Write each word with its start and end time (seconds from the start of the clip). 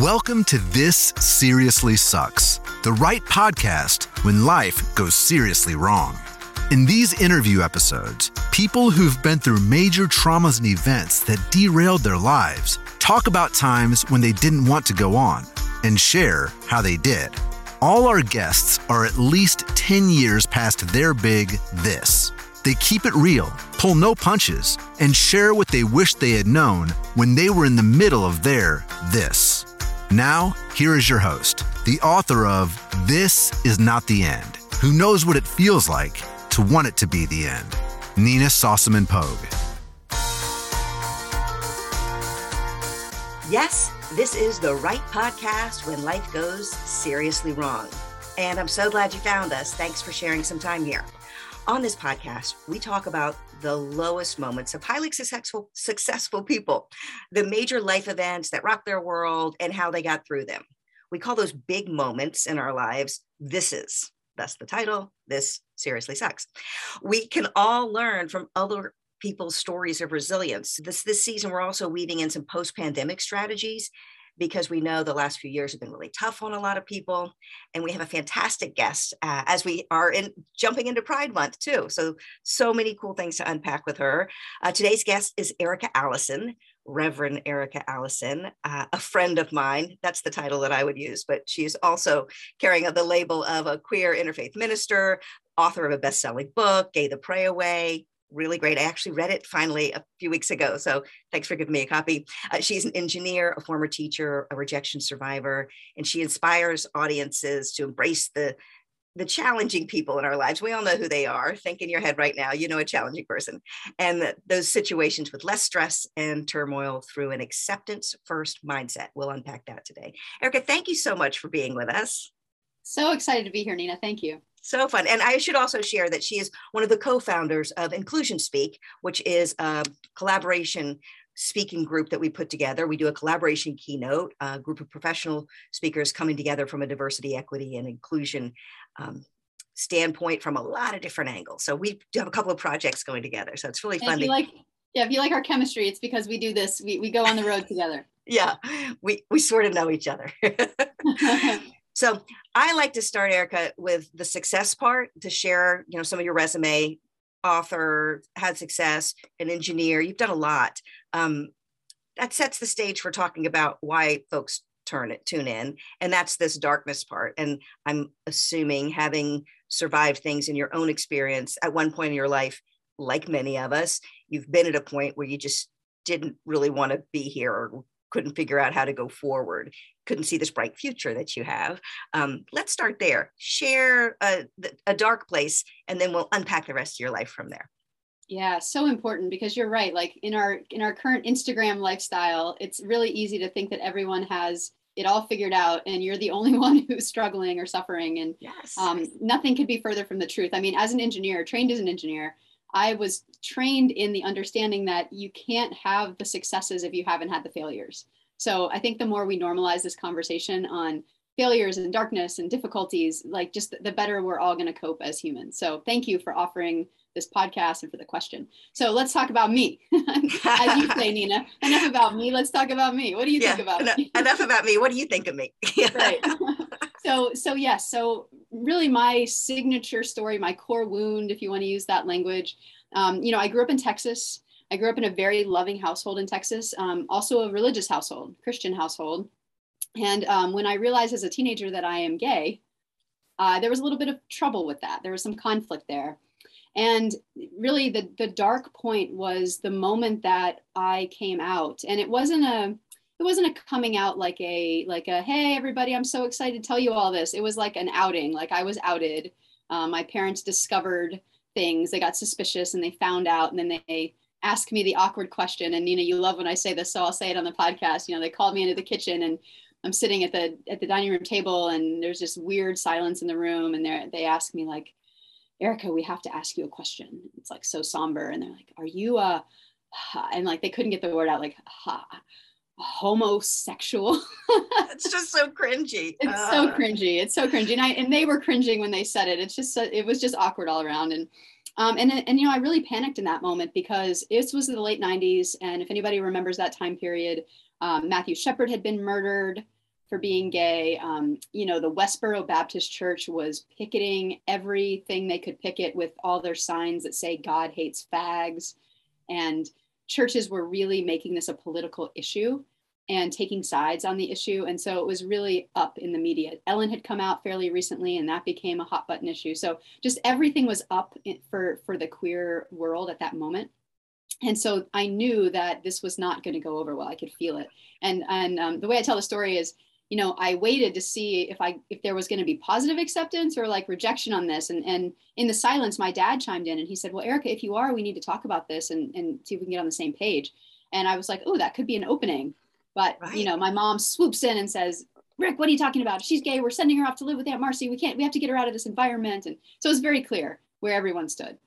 Welcome 0.00 0.44
to 0.44 0.56
This 0.56 1.12
Seriously 1.18 1.96
Sucks, 1.96 2.60
the 2.82 2.94
right 2.94 3.22
podcast 3.26 4.04
when 4.24 4.46
life 4.46 4.94
goes 4.94 5.14
seriously 5.14 5.74
wrong. 5.74 6.18
In 6.70 6.86
these 6.86 7.20
interview 7.20 7.60
episodes, 7.60 8.30
people 8.52 8.90
who've 8.90 9.22
been 9.22 9.38
through 9.38 9.60
major 9.60 10.06
traumas 10.06 10.56
and 10.56 10.66
events 10.66 11.22
that 11.24 11.44
derailed 11.50 12.00
their 12.00 12.16
lives 12.16 12.78
talk 13.00 13.26
about 13.26 13.52
times 13.52 14.08
when 14.08 14.22
they 14.22 14.32
didn't 14.32 14.64
want 14.64 14.86
to 14.86 14.94
go 14.94 15.14
on 15.14 15.44
and 15.84 16.00
share 16.00 16.50
how 16.66 16.80
they 16.80 16.96
did. 16.96 17.28
All 17.82 18.06
our 18.06 18.22
guests 18.22 18.80
are 18.88 19.04
at 19.04 19.18
least 19.18 19.68
10 19.76 20.08
years 20.08 20.46
past 20.46 20.88
their 20.88 21.12
big 21.12 21.58
this. 21.74 22.32
They 22.64 22.74
keep 22.76 23.04
it 23.04 23.14
real, 23.14 23.52
pull 23.72 23.94
no 23.94 24.14
punches, 24.14 24.78
and 25.00 25.14
share 25.14 25.52
what 25.52 25.68
they 25.68 25.84
wish 25.84 26.14
they 26.14 26.30
had 26.30 26.46
known 26.46 26.88
when 27.14 27.34
they 27.34 27.50
were 27.50 27.66
in 27.66 27.76
the 27.76 27.82
middle 27.82 28.24
of 28.24 28.42
their 28.42 28.86
this. 29.12 29.51
Now, 30.12 30.54
here 30.74 30.94
is 30.94 31.08
your 31.08 31.20
host, 31.20 31.64
the 31.86 31.98
author 32.02 32.46
of 32.46 32.78
This 33.06 33.50
Is 33.64 33.78
Not 33.78 34.06
the 34.06 34.24
End, 34.24 34.58
who 34.78 34.92
knows 34.92 35.24
what 35.24 35.36
it 35.36 35.46
feels 35.46 35.88
like 35.88 36.20
to 36.50 36.60
want 36.60 36.86
it 36.86 36.98
to 36.98 37.06
be 37.06 37.24
the 37.24 37.46
end. 37.46 37.74
Nina 38.18 38.44
Sossamon 38.44 39.08
Pogue. 39.08 39.38
Yes, 43.50 43.90
this 44.14 44.36
is 44.36 44.60
the 44.60 44.74
right 44.74 45.00
podcast 45.12 45.86
when 45.86 46.04
life 46.04 46.30
goes 46.30 46.70
seriously 46.70 47.52
wrong. 47.52 47.88
And 48.36 48.60
I'm 48.60 48.68
so 48.68 48.90
glad 48.90 49.14
you 49.14 49.20
found 49.20 49.54
us. 49.54 49.72
Thanks 49.72 50.02
for 50.02 50.12
sharing 50.12 50.44
some 50.44 50.58
time 50.58 50.84
here. 50.84 51.06
On 51.66 51.80
this 51.80 51.96
podcast, 51.96 52.56
we 52.68 52.78
talk 52.78 53.06
about 53.06 53.34
the 53.62 53.76
lowest 53.76 54.38
moments 54.38 54.74
of 54.74 54.84
highly 54.84 55.10
successful 55.10 55.70
successful 55.72 56.42
people, 56.42 56.88
the 57.30 57.44
major 57.44 57.80
life 57.80 58.08
events 58.08 58.50
that 58.50 58.64
rock 58.64 58.84
their 58.84 59.00
world 59.00 59.56
and 59.60 59.72
how 59.72 59.90
they 59.90 60.02
got 60.02 60.26
through 60.26 60.44
them. 60.44 60.62
We 61.10 61.18
call 61.18 61.36
those 61.36 61.52
big 61.52 61.88
moments 61.88 62.46
in 62.46 62.58
our 62.58 62.74
lives 62.74 63.20
this 63.38 63.72
is. 63.72 64.10
That's 64.36 64.56
the 64.56 64.66
title. 64.66 65.12
This 65.28 65.60
seriously 65.76 66.14
sucks. 66.14 66.46
We 67.02 67.26
can 67.26 67.48
all 67.54 67.92
learn 67.92 68.28
from 68.28 68.48
other 68.56 68.94
people's 69.20 69.54
stories 69.54 70.00
of 70.00 70.10
resilience. 70.10 70.80
This 70.82 71.04
this 71.04 71.24
season 71.24 71.50
we're 71.50 71.60
also 71.60 71.88
weaving 71.88 72.20
in 72.20 72.30
some 72.30 72.44
post-pandemic 72.44 73.20
strategies 73.20 73.90
because 74.38 74.70
we 74.70 74.80
know 74.80 75.02
the 75.02 75.14
last 75.14 75.38
few 75.38 75.50
years 75.50 75.72
have 75.72 75.80
been 75.80 75.92
really 75.92 76.10
tough 76.18 76.42
on 76.42 76.52
a 76.52 76.60
lot 76.60 76.78
of 76.78 76.86
people. 76.86 77.32
And 77.74 77.84
we 77.84 77.92
have 77.92 78.00
a 78.00 78.06
fantastic 78.06 78.74
guest 78.74 79.14
uh, 79.22 79.44
as 79.46 79.64
we 79.64 79.84
are 79.90 80.10
in 80.10 80.32
jumping 80.56 80.86
into 80.86 81.02
Pride 81.02 81.32
Month 81.32 81.58
too. 81.58 81.86
So, 81.88 82.16
so 82.42 82.72
many 82.72 82.94
cool 82.94 83.14
things 83.14 83.36
to 83.36 83.50
unpack 83.50 83.86
with 83.86 83.98
her. 83.98 84.30
Uh, 84.62 84.72
today's 84.72 85.04
guest 85.04 85.32
is 85.36 85.54
Erica 85.60 85.88
Allison. 85.94 86.56
Reverend 86.84 87.42
Erica 87.46 87.88
Allison, 87.88 88.50
uh, 88.64 88.86
a 88.92 88.98
friend 88.98 89.38
of 89.38 89.52
mine. 89.52 89.98
That's 90.02 90.22
the 90.22 90.30
title 90.30 90.60
that 90.60 90.72
I 90.72 90.82
would 90.82 90.98
use, 90.98 91.24
but 91.24 91.42
she's 91.46 91.76
also 91.76 92.26
carrying 92.58 92.92
the 92.92 93.04
label 93.04 93.44
of 93.44 93.68
a 93.68 93.78
queer 93.78 94.12
interfaith 94.14 94.56
minister, 94.56 95.20
author 95.56 95.86
of 95.86 95.92
a 95.92 95.98
best 95.98 96.20
selling 96.20 96.50
book, 96.54 96.92
Gay 96.92 97.06
the 97.06 97.16
Pray 97.16 97.44
Away, 97.44 98.06
really 98.32 98.58
great. 98.58 98.78
I 98.78 98.82
actually 98.82 99.12
read 99.12 99.30
it 99.30 99.46
finally 99.46 99.92
a 99.92 100.04
few 100.20 100.30
weeks 100.30 100.50
ago. 100.50 100.76
So 100.78 101.04
thanks 101.30 101.48
for 101.48 101.56
giving 101.56 101.72
me 101.72 101.82
a 101.82 101.86
copy. 101.86 102.26
Uh, 102.50 102.60
she's 102.60 102.84
an 102.84 102.92
engineer, 102.94 103.54
a 103.56 103.60
former 103.60 103.86
teacher, 103.86 104.46
a 104.50 104.56
rejection 104.56 105.00
survivor, 105.00 105.68
and 105.96 106.06
she 106.06 106.22
inspires 106.22 106.86
audiences 106.94 107.72
to 107.72 107.84
embrace 107.84 108.30
the 108.34 108.56
the 109.14 109.24
challenging 109.26 109.86
people 109.86 110.18
in 110.18 110.24
our 110.24 110.36
lives. 110.36 110.62
We 110.62 110.72
all 110.72 110.82
know 110.82 110.96
who 110.96 111.08
they 111.08 111.26
are. 111.26 111.54
Think 111.54 111.82
in 111.82 111.90
your 111.90 112.00
head 112.00 112.16
right 112.16 112.34
now, 112.34 112.52
you 112.52 112.66
know 112.66 112.78
a 112.78 112.84
challenging 112.84 113.26
person. 113.28 113.60
And 113.98 114.34
those 114.46 114.68
situations 114.68 115.32
with 115.32 115.44
less 115.44 115.62
stress 115.62 116.06
and 116.16 116.48
turmoil 116.48 117.02
through 117.12 117.32
an 117.32 117.42
acceptance 117.42 118.14
first 118.24 118.66
mindset. 118.66 119.08
We'll 119.14 119.28
unpack 119.28 119.66
that 119.66 119.84
today. 119.84 120.14
Erica, 120.42 120.60
thank 120.60 120.88
you 120.88 120.94
so 120.94 121.14
much 121.14 121.40
for 121.40 121.48
being 121.48 121.74
with 121.74 121.90
us. 121.90 122.32
So 122.84 123.12
excited 123.12 123.44
to 123.44 123.50
be 123.50 123.64
here, 123.64 123.76
Nina. 123.76 123.98
Thank 124.00 124.22
you 124.22 124.40
so 124.62 124.88
fun. 124.88 125.06
And 125.06 125.20
I 125.20 125.38
should 125.38 125.56
also 125.56 125.82
share 125.82 126.08
that 126.08 126.24
she 126.24 126.38
is 126.38 126.50
one 126.70 126.82
of 126.82 126.88
the 126.88 126.96
co-founders 126.96 127.72
of 127.72 127.92
Inclusion 127.92 128.38
Speak, 128.38 128.80
which 129.02 129.20
is 129.26 129.54
a 129.58 129.84
collaboration 130.16 131.00
speaking 131.34 131.84
group 131.84 132.10
that 132.10 132.20
we 132.20 132.28
put 132.28 132.50
together. 132.50 132.86
We 132.86 132.96
do 132.96 133.08
a 133.08 133.12
collaboration 133.12 133.76
keynote, 133.76 134.34
a 134.40 134.58
group 134.58 134.80
of 134.80 134.90
professional 134.90 135.46
speakers 135.72 136.12
coming 136.12 136.36
together 136.36 136.66
from 136.66 136.82
a 136.82 136.86
diversity, 136.86 137.36
equity, 137.36 137.76
and 137.76 137.88
inclusion 137.88 138.52
um, 138.98 139.24
standpoint 139.74 140.42
from 140.42 140.56
a 140.56 140.62
lot 140.62 140.94
of 140.94 141.00
different 141.00 141.30
angles. 141.30 141.64
So 141.64 141.74
we 141.74 142.00
have 142.14 142.26
a 142.26 142.30
couple 142.30 142.52
of 142.52 142.58
projects 142.58 143.02
going 143.02 143.22
together. 143.22 143.56
So 143.56 143.68
it's 143.68 143.82
really 143.82 143.98
fun. 143.98 144.18
To- 144.18 144.26
like, 144.26 144.48
yeah, 144.94 145.04
if 145.04 145.10
you 145.10 145.18
like 145.18 145.32
our 145.32 145.42
chemistry, 145.42 145.88
it's 145.88 145.98
because 145.98 146.28
we 146.28 146.38
do 146.38 146.52
this. 146.52 146.80
We, 146.84 146.98
we 147.00 147.10
go 147.10 147.24
on 147.24 147.36
the 147.36 147.44
road 147.44 147.66
together. 147.66 148.06
yeah, 148.26 148.56
we, 149.00 149.24
we 149.30 149.38
sort 149.38 149.64
of 149.64 149.74
know 149.74 149.90
each 149.90 150.06
other. 150.06 150.30
So 151.94 152.22
I 152.54 152.74
like 152.74 152.94
to 152.94 153.02
start, 153.02 153.32
Erica, 153.32 153.72
with 153.76 154.10
the 154.14 154.24
success 154.24 154.74
part 154.74 155.10
to 155.20 155.30
share, 155.30 155.84
you 155.88 155.98
know, 155.98 156.02
some 156.02 156.18
of 156.18 156.24
your 156.24 156.34
resume, 156.34 156.98
author, 157.44 158.22
had 158.36 158.56
success, 158.56 159.14
an 159.38 159.50
engineer. 159.50 160.00
You've 160.00 160.16
done 160.16 160.30
a 160.30 160.34
lot. 160.34 160.80
Um, 161.12 161.48
that 162.16 162.32
sets 162.32 162.58
the 162.58 162.66
stage 162.66 163.00
for 163.00 163.10
talking 163.10 163.46
about 163.46 163.78
why 163.80 164.22
folks 164.30 164.62
turn 164.84 165.10
it 165.10 165.24
tune 165.24 165.48
in, 165.48 165.76
and 166.00 166.12
that's 166.12 166.36
this 166.36 166.58
darkness 166.58 167.04
part. 167.04 167.34
And 167.38 167.62
I'm 167.86 168.10
assuming 168.26 168.90
having 168.90 169.44
survived 169.68 170.22
things 170.22 170.48
in 170.48 170.56
your 170.56 170.74
own 170.74 170.88
experience 170.88 171.56
at 171.62 171.72
one 171.72 171.92
point 171.92 172.08
in 172.08 172.14
your 172.14 172.28
life, 172.28 172.60
like 172.98 173.28
many 173.28 173.58
of 173.58 173.72
us, 173.72 174.00
you've 174.28 174.50
been 174.50 174.66
at 174.66 174.76
a 174.76 174.80
point 174.80 175.16
where 175.16 175.26
you 175.26 175.38
just 175.38 175.68
didn't 176.04 176.36
really 176.44 176.70
want 176.70 176.92
to 176.92 177.02
be 177.12 177.22
here 177.22 177.52
or 177.52 177.84
couldn't 178.12 178.36
figure 178.36 178.58
out 178.58 178.74
how 178.74 178.84
to 178.84 178.92
go 178.92 179.08
forward 179.08 179.72
couldn't 180.06 180.24
see 180.24 180.38
this 180.38 180.50
bright 180.50 180.76
future 180.76 181.14
that 181.14 181.36
you 181.36 181.44
have. 181.44 181.80
Um, 182.12 182.44
let's 182.52 182.72
start 182.72 182.98
there. 182.98 183.32
Share 183.38 184.16
a, 184.20 184.46
a 184.86 184.94
dark 184.94 185.28
place, 185.28 185.64
and 185.88 186.00
then 186.00 186.12
we'll 186.12 186.28
unpack 186.32 186.66
the 186.66 186.74
rest 186.74 186.96
of 186.96 187.00
your 187.00 187.10
life 187.10 187.28
from 187.28 187.48
there. 187.48 187.68
Yeah, 188.28 188.58
so 188.60 188.86
important 188.86 189.30
because 189.30 189.56
you're 189.56 189.68
right. 189.68 189.92
Like 189.92 190.18
in 190.22 190.34
our 190.34 190.60
in 190.70 190.80
our 190.80 190.94
current 190.94 191.26
Instagram 191.26 191.78
lifestyle, 191.78 192.56
it's 192.60 192.80
really 192.84 193.10
easy 193.10 193.38
to 193.40 193.50
think 193.50 193.70
that 193.70 193.84
everyone 193.84 194.24
has 194.24 194.70
it 194.94 195.06
all 195.06 195.26
figured 195.26 195.54
out 195.54 195.80
and 195.86 196.02
you're 196.02 196.18
the 196.18 196.30
only 196.38 196.58
one 196.58 196.86
who's 196.88 197.08
struggling 197.08 197.58
or 197.58 197.66
suffering. 197.66 198.18
And 198.18 198.34
yes. 198.40 198.76
um, 198.78 199.06
nothing 199.20 199.56
could 199.56 199.66
be 199.66 199.80
further 199.80 200.04
from 200.04 200.18
the 200.18 200.26
truth. 200.26 200.50
I 200.52 200.60
mean, 200.60 200.74
as 200.76 200.92
an 200.92 201.00
engineer, 201.00 201.44
trained 201.44 201.70
as 201.70 201.80
an 201.80 201.88
engineer, 201.88 202.36
I 202.74 202.94
was 202.94 203.24
trained 203.42 203.90
in 203.90 204.12
the 204.12 204.22
understanding 204.22 204.84
that 204.86 205.12
you 205.12 205.30
can't 205.30 205.72
have 205.74 206.16
the 206.18 206.24
successes 206.24 206.84
if 206.84 206.92
you 206.92 207.04
haven't 207.04 207.28
had 207.28 207.44
the 207.44 207.50
failures. 207.50 208.06
So 208.38 208.70
I 208.72 208.78
think 208.78 208.98
the 208.98 209.06
more 209.06 209.26
we 209.26 209.38
normalize 209.38 209.82
this 209.82 209.96
conversation 209.96 210.66
on 210.66 211.04
failures 211.36 211.78
and 211.78 211.92
darkness 211.92 212.38
and 212.38 212.50
difficulties, 212.50 213.22
like 213.24 213.52
just 213.52 213.74
the 213.82 213.92
better 213.92 214.22
we're 214.22 214.38
all 214.38 214.54
going 214.54 214.66
to 214.66 214.72
cope 214.72 215.00
as 215.00 215.18
humans. 215.18 215.58
So 215.58 215.82
thank 215.86 216.06
you 216.06 216.18
for 216.18 216.36
offering 216.36 216.86
this 217.14 217.28
podcast 217.28 217.82
and 217.82 217.90
for 217.90 217.98
the 217.98 218.04
question. 218.04 218.48
So 218.72 218.90
let's 218.90 219.12
talk 219.12 219.30
about 219.30 219.52
me. 219.52 219.80
as 219.92 220.78
you 220.78 220.88
say, 220.88 221.12
Nina, 221.12 221.46
enough 221.62 221.88
about 221.88 222.16
me. 222.16 222.30
Let's 222.30 222.50
talk 222.50 222.70
about 222.70 222.94
me. 222.94 223.14
What 223.14 223.26
do 223.26 223.32
you 223.32 223.40
yeah, 223.40 223.56
think 223.56 223.68
about 223.68 223.82
enough, 223.82 223.98
me? 223.98 224.10
enough 224.16 224.40
about 224.40 224.64
me. 224.64 224.78
What 224.78 224.90
do 224.90 224.96
you 224.96 225.06
think 225.06 225.26
of 225.26 225.34
me? 225.34 225.52
right. 225.94 226.24
So, 227.04 227.34
so 227.34 227.54
yes. 227.54 227.90
So 227.90 228.28
really 228.50 228.88
my 228.88 229.24
signature 229.24 230.02
story, 230.02 230.38
my 230.38 230.52
core 230.52 230.86
wound, 230.86 231.30
if 231.30 231.42
you 231.42 231.50
want 231.50 231.62
to 231.62 231.66
use 231.66 231.84
that 231.86 232.06
language, 232.06 232.56
um, 232.94 233.22
you 233.22 233.32
know, 233.32 233.38
I 233.38 233.48
grew 233.48 233.62
up 233.62 233.70
in 233.70 233.76
Texas. 233.76 234.40
I 234.70 234.76
grew 234.76 234.88
up 234.88 234.98
in 234.98 235.04
a 235.04 235.10
very 235.10 235.44
loving 235.44 235.78
household 235.78 236.18
in 236.18 236.26
Texas, 236.26 236.72
um, 236.78 237.06
also 237.10 237.40
a 237.40 237.52
religious 237.52 237.88
household, 237.88 238.34
Christian 238.42 238.74
household. 238.74 239.28
And 239.96 240.24
um, 240.24 240.52
when 240.52 240.66
I 240.66 240.74
realized 240.74 241.12
as 241.12 241.24
a 241.24 241.28
teenager 241.28 241.70
that 241.70 241.84
I 241.84 241.98
am 241.98 242.16
gay, 242.16 242.60
uh, 243.38 243.60
there 243.60 243.68
was 243.68 243.80
a 243.80 243.82
little 243.82 243.98
bit 243.98 244.08
of 244.08 244.16
trouble 244.30 244.66
with 244.66 244.80
that. 244.80 245.00
There 245.02 245.12
was 245.12 245.22
some 245.22 245.34
conflict 245.34 245.84
there. 245.88 246.16
And 246.74 247.12
really, 247.58 247.90
the, 247.90 248.08
the 248.16 248.28
dark 248.28 248.72
point 248.72 249.12
was 249.12 249.58
the 249.58 249.70
moment 249.70 250.22
that 250.22 250.60
I 250.74 251.10
came 251.10 251.40
out. 251.40 251.82
And 251.86 252.00
it 252.00 252.08
wasn't 252.08 252.44
a 252.44 252.74
it 253.22 253.24
wasn't 253.24 253.46
a 253.46 253.60
coming 253.68 253.96
out 253.96 254.18
like 254.18 254.40
a 254.40 254.84
like 254.88 255.06
a 255.06 255.22
hey 255.22 255.56
everybody 255.56 255.94
i'm 255.94 256.04
so 256.04 256.24
excited 256.24 256.60
to 256.60 256.66
tell 256.66 256.78
you 256.78 256.92
all 256.92 257.12
this 257.12 257.34
it 257.34 257.42
was 257.42 257.56
like 257.56 257.76
an 257.76 257.88
outing 257.90 258.32
like 258.32 258.50
i 258.50 258.64
was 258.64 258.78
outed 258.82 259.30
um, 259.70 259.90
my 259.92 260.02
parents 260.02 260.42
discovered 260.42 261.20
things 261.54 261.90
they 261.90 262.00
got 262.00 262.16
suspicious 262.16 262.74
and 262.74 262.82
they 262.82 262.90
found 262.90 263.28
out 263.28 263.50
and 263.50 263.58
then 263.58 263.80
they 263.86 264.14
ask 264.42 264.72
me 264.72 264.82
the 264.82 264.96
awkward 264.96 265.30
question. 265.30 265.74
And 265.74 265.84
Nina, 265.84 266.02
you 266.02 266.16
love 266.16 266.36
when 266.36 266.46
I 266.46 266.54
say 266.54 266.74
this, 266.74 266.92
so 266.92 267.02
I'll 267.02 267.12
say 267.12 267.30
it 267.30 267.36
on 267.36 267.44
the 267.44 267.52
podcast. 267.52 268.08
You 268.08 268.14
know, 268.14 268.20
they 268.20 268.30
called 268.30 268.54
me 268.54 268.62
into 268.62 268.74
the 268.74 268.82
kitchen 268.82 269.22
and 269.22 269.38
I'm 269.84 269.92
sitting 269.92 270.24
at 270.24 270.32
the 270.32 270.58
at 270.68 270.80
the 270.80 270.86
dining 270.86 271.10
room 271.10 271.24
table 271.24 271.68
and 271.68 272.02
there's 272.02 272.20
this 272.20 272.36
weird 272.36 272.78
silence 272.78 273.22
in 273.22 273.28
the 273.28 273.36
room 273.36 273.74
and 273.74 273.84
they 273.84 274.08
they 274.12 274.24
ask 274.24 274.54
me 274.54 274.64
like, 274.64 274.88
Erica, 275.60 275.90
we 275.90 276.02
have 276.02 276.22
to 276.22 276.34
ask 276.34 276.56
you 276.56 276.64
a 276.64 276.68
question. 276.68 277.20
It's 277.36 277.50
like 277.50 277.64
so 277.64 277.82
somber. 277.82 278.28
And 278.28 278.42
they're 278.42 278.50
like, 278.50 278.72
Are 278.76 278.86
you 278.86 279.18
a 279.18 279.44
and 280.34 280.44
like 280.44 280.62
they 280.62 280.70
couldn't 280.70 280.90
get 280.90 281.02
the 281.02 281.14
word 281.14 281.28
out 281.28 281.40
like 281.40 281.56
ha 281.66 282.06
homosexual. 282.82 284.20
it's 284.90 285.10
just 285.10 285.30
so 285.30 285.48
cringy. 285.48 286.16
It's 286.20 286.40
uh. 286.40 286.50
so 286.50 286.68
cringy. 286.72 287.22
It's 287.22 287.34
so 287.34 287.48
cringy. 287.48 287.72
And 287.72 287.80
I 287.80 287.90
and 287.90 288.12
they 288.12 288.26
were 288.26 288.40
cringing 288.40 288.80
when 288.80 288.90
they 288.90 289.04
said 289.04 289.28
it. 289.28 289.38
It's 289.38 289.56
just 289.56 289.76
it 289.76 290.04
was 290.04 290.20
just 290.20 290.34
awkward 290.34 290.68
all 290.68 290.82
around. 290.82 291.12
And 291.12 291.28
um, 291.78 291.96
and, 291.96 292.12
and, 292.28 292.38
you 292.38 292.46
know, 292.46 292.52
I 292.52 292.58
really 292.58 292.82
panicked 292.82 293.18
in 293.18 293.24
that 293.24 293.40
moment 293.40 293.72
because 293.72 294.26
this 294.30 294.52
was 294.52 294.66
the 294.66 294.80
late 294.80 295.00
90s. 295.00 295.56
And 295.62 295.80
if 295.80 295.90
anybody 295.90 296.20
remembers 296.20 296.58
that 296.58 296.76
time 296.76 296.96
period, 296.96 297.44
um, 297.80 298.08
Matthew 298.08 298.34
Shepard 298.34 298.68
had 298.70 298.82
been 298.82 299.02
murdered. 299.02 299.64
for 300.08 300.18
being 300.18 300.50
gay. 300.50 300.98
Um, 300.98 301.38
you 301.54 301.64
know, 301.64 301.80
the 301.80 301.90
Westboro 301.90 302.46
Baptist 302.46 302.92
Church 302.92 303.28
was 303.28 303.64
picketing 303.78 304.40
everything 304.46 305.26
they 305.26 305.38
could 305.38 305.58
picket 305.58 305.96
with 305.96 306.12
all 306.22 306.42
their 306.42 306.54
signs 306.54 307.04
that 307.04 307.14
say 307.14 307.38
God 307.38 307.70
hates 307.70 308.06
fags. 308.12 308.74
And 309.30 309.66
churches 310.08 310.50
were 310.50 310.68
really 310.68 311.00
making 311.02 311.34
this 311.34 311.48
a 311.48 311.54
political 311.54 312.12
issue 312.14 312.62
and 313.08 313.32
taking 313.32 313.62
sides 313.62 314.04
on 314.04 314.16
the 314.16 314.30
issue. 314.30 314.64
And 314.66 314.80
so 314.80 315.00
it 315.00 315.06
was 315.06 315.24
really 315.24 315.68
up 315.74 315.98
in 315.98 316.12
the 316.12 316.18
media. 316.18 316.52
Ellen 316.66 316.90
had 316.90 317.04
come 317.04 317.20
out 317.20 317.42
fairly 317.42 317.70
recently, 317.70 318.18
and 318.18 318.28
that 318.28 318.44
became 318.44 318.80
a 318.80 318.84
hot 318.84 319.08
button 319.08 319.28
issue. 319.28 319.54
So 319.54 319.80
just 320.02 320.20
everything 320.24 320.66
was 320.66 320.82
up 320.90 321.16
for, 321.50 321.80
for 321.84 321.98
the 321.98 322.06
queer 322.06 322.68
world 322.70 323.10
at 323.10 323.18
that 323.18 323.34
moment. 323.34 323.70
And 324.42 324.58
so 324.58 324.86
I 324.94 325.06
knew 325.06 325.50
that 325.50 325.82
this 325.82 326.02
was 326.02 326.18
not 326.18 326.42
going 326.42 326.54
to 326.54 326.60
go 326.60 326.78
over 326.78 326.96
well. 326.96 327.08
I 327.08 327.14
could 327.14 327.32
feel 327.32 327.58
it. 327.58 327.68
And, 328.02 328.24
and 328.28 328.58
um, 328.58 328.80
the 328.80 328.88
way 328.88 328.98
I 328.98 329.02
tell 329.02 329.16
the 329.16 329.22
story 329.22 329.56
is, 329.56 329.74
you 330.08 330.18
know, 330.18 330.34
I 330.36 330.56
waited 330.56 330.92
to 330.94 331.00
see 331.00 331.50
if 331.50 331.58
I 331.58 331.78
if 331.88 332.02
there 332.02 332.14
was 332.14 332.28
going 332.28 332.38
to 332.38 332.44
be 332.44 332.56
positive 332.56 332.98
acceptance 332.98 333.56
or 333.56 333.66
like 333.66 333.88
rejection 333.88 334.34
on 334.34 334.46
this. 334.46 334.68
And 334.68 334.84
and 334.84 335.14
in 335.38 335.46
the 335.46 335.54
silence, 335.54 335.98
my 335.98 336.12
dad 336.12 336.38
chimed 336.38 336.66
in 336.66 336.78
and 336.78 336.86
he 336.86 336.94
said, 336.94 337.14
"Well, 337.14 337.24
Erica, 337.24 337.50
if 337.50 337.62
you 337.62 337.76
are, 337.76 337.94
we 337.94 338.02
need 338.02 338.16
to 338.16 338.20
talk 338.20 338.44
about 338.44 338.68
this 338.68 338.90
and 338.90 339.14
and 339.14 339.40
see 339.42 339.54
if 339.54 339.62
we 339.62 339.64
can 339.64 339.70
get 339.70 339.78
on 339.80 339.86
the 339.86 339.90
same 339.90 340.12
page." 340.12 340.52
And 340.92 341.08
I 341.08 341.16
was 341.16 341.30
like, 341.30 341.42
"Oh, 341.46 341.56
that 341.56 341.72
could 341.72 341.86
be 341.86 341.96
an 341.96 342.04
opening." 342.04 342.52
But 342.94 343.18
right. 343.20 343.34
you 343.34 343.44
know, 343.44 343.56
my 343.56 343.70
mom 343.70 343.98
swoops 343.98 344.44
in 344.44 344.58
and 344.58 344.70
says, 344.70 345.06
Rick, 345.38 345.58
what 345.58 345.68
are 345.68 345.72
you 345.72 345.78
talking 345.78 346.02
about? 346.02 346.22
She's 346.22 346.42
gay. 346.42 346.60
We're 346.60 346.70
sending 346.70 346.98
her 346.98 347.06
off 347.06 347.16
to 347.16 347.24
live 347.24 347.36
with 347.36 347.48
Aunt 347.48 347.60
Marcy. 347.60 347.88
We 347.88 347.98
can't, 347.98 348.16
we 348.16 348.22
have 348.22 348.32
to 348.32 348.38
get 348.38 348.50
her 348.50 348.56
out 348.56 348.68
of 348.68 348.74
this 348.74 348.86
environment. 348.86 349.46
And 349.46 349.56
so 349.80 349.88
it 349.88 349.92
was 349.92 350.00
very 350.00 350.22
clear 350.22 350.60
where 350.80 350.94
everyone 350.94 351.28
stood. 351.28 351.58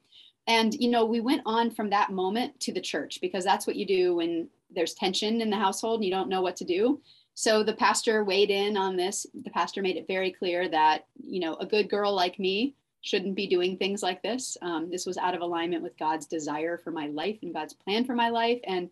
And, 0.48 0.74
you 0.76 0.90
know, 0.90 1.06
we 1.06 1.20
went 1.20 1.42
on 1.46 1.72
from 1.72 1.90
that 1.90 2.12
moment 2.12 2.60
to 2.62 2.74
the 2.74 2.82
church 2.82 3.20
because 3.22 3.44
that's 3.44 3.66
what 3.66 3.76
you 3.76 3.86
do 3.86 4.16
when 4.16 4.48
there's 4.70 4.94
tension 4.94 5.42
in 5.42 5.50
the 5.50 5.58
household 5.58 6.00
and 6.00 6.06
you 6.06 6.12
don't 6.12 6.30
know 6.30 6.42
what 6.42 6.56
to 6.58 6.66
do. 6.66 7.02
So 7.34 7.64
the 7.64 7.74
pastor 7.74 8.24
weighed 8.24 8.52
in 8.52 8.78
on 8.78 8.96
this. 8.96 9.26
The 9.44 9.50
pastor 9.50 9.82
made 9.82 9.98
it 9.98 10.08
very 10.08 10.32
clear 10.32 10.70
that, 10.70 11.08
you 11.22 11.40
know, 11.40 11.56
a 11.56 11.66
good 11.66 11.90
girl 11.90 12.14
like 12.14 12.40
me 12.40 12.76
shouldn't 13.02 13.36
be 13.36 13.48
doing 13.48 13.78
things 13.78 14.02
like 14.02 14.22
this. 14.24 14.58
Um, 14.62 14.90
this 14.90 15.06
was 15.06 15.18
out 15.18 15.36
of 15.36 15.42
alignment 15.42 15.84
with 15.84 15.98
God's 15.98 16.26
desire 16.28 16.78
for 16.78 16.92
my 16.92 17.08
life 17.08 17.38
and 17.42 17.54
God's 17.54 17.74
plan 17.74 18.06
for 18.06 18.16
my 18.16 18.30
life. 18.30 18.60
And 18.66 18.90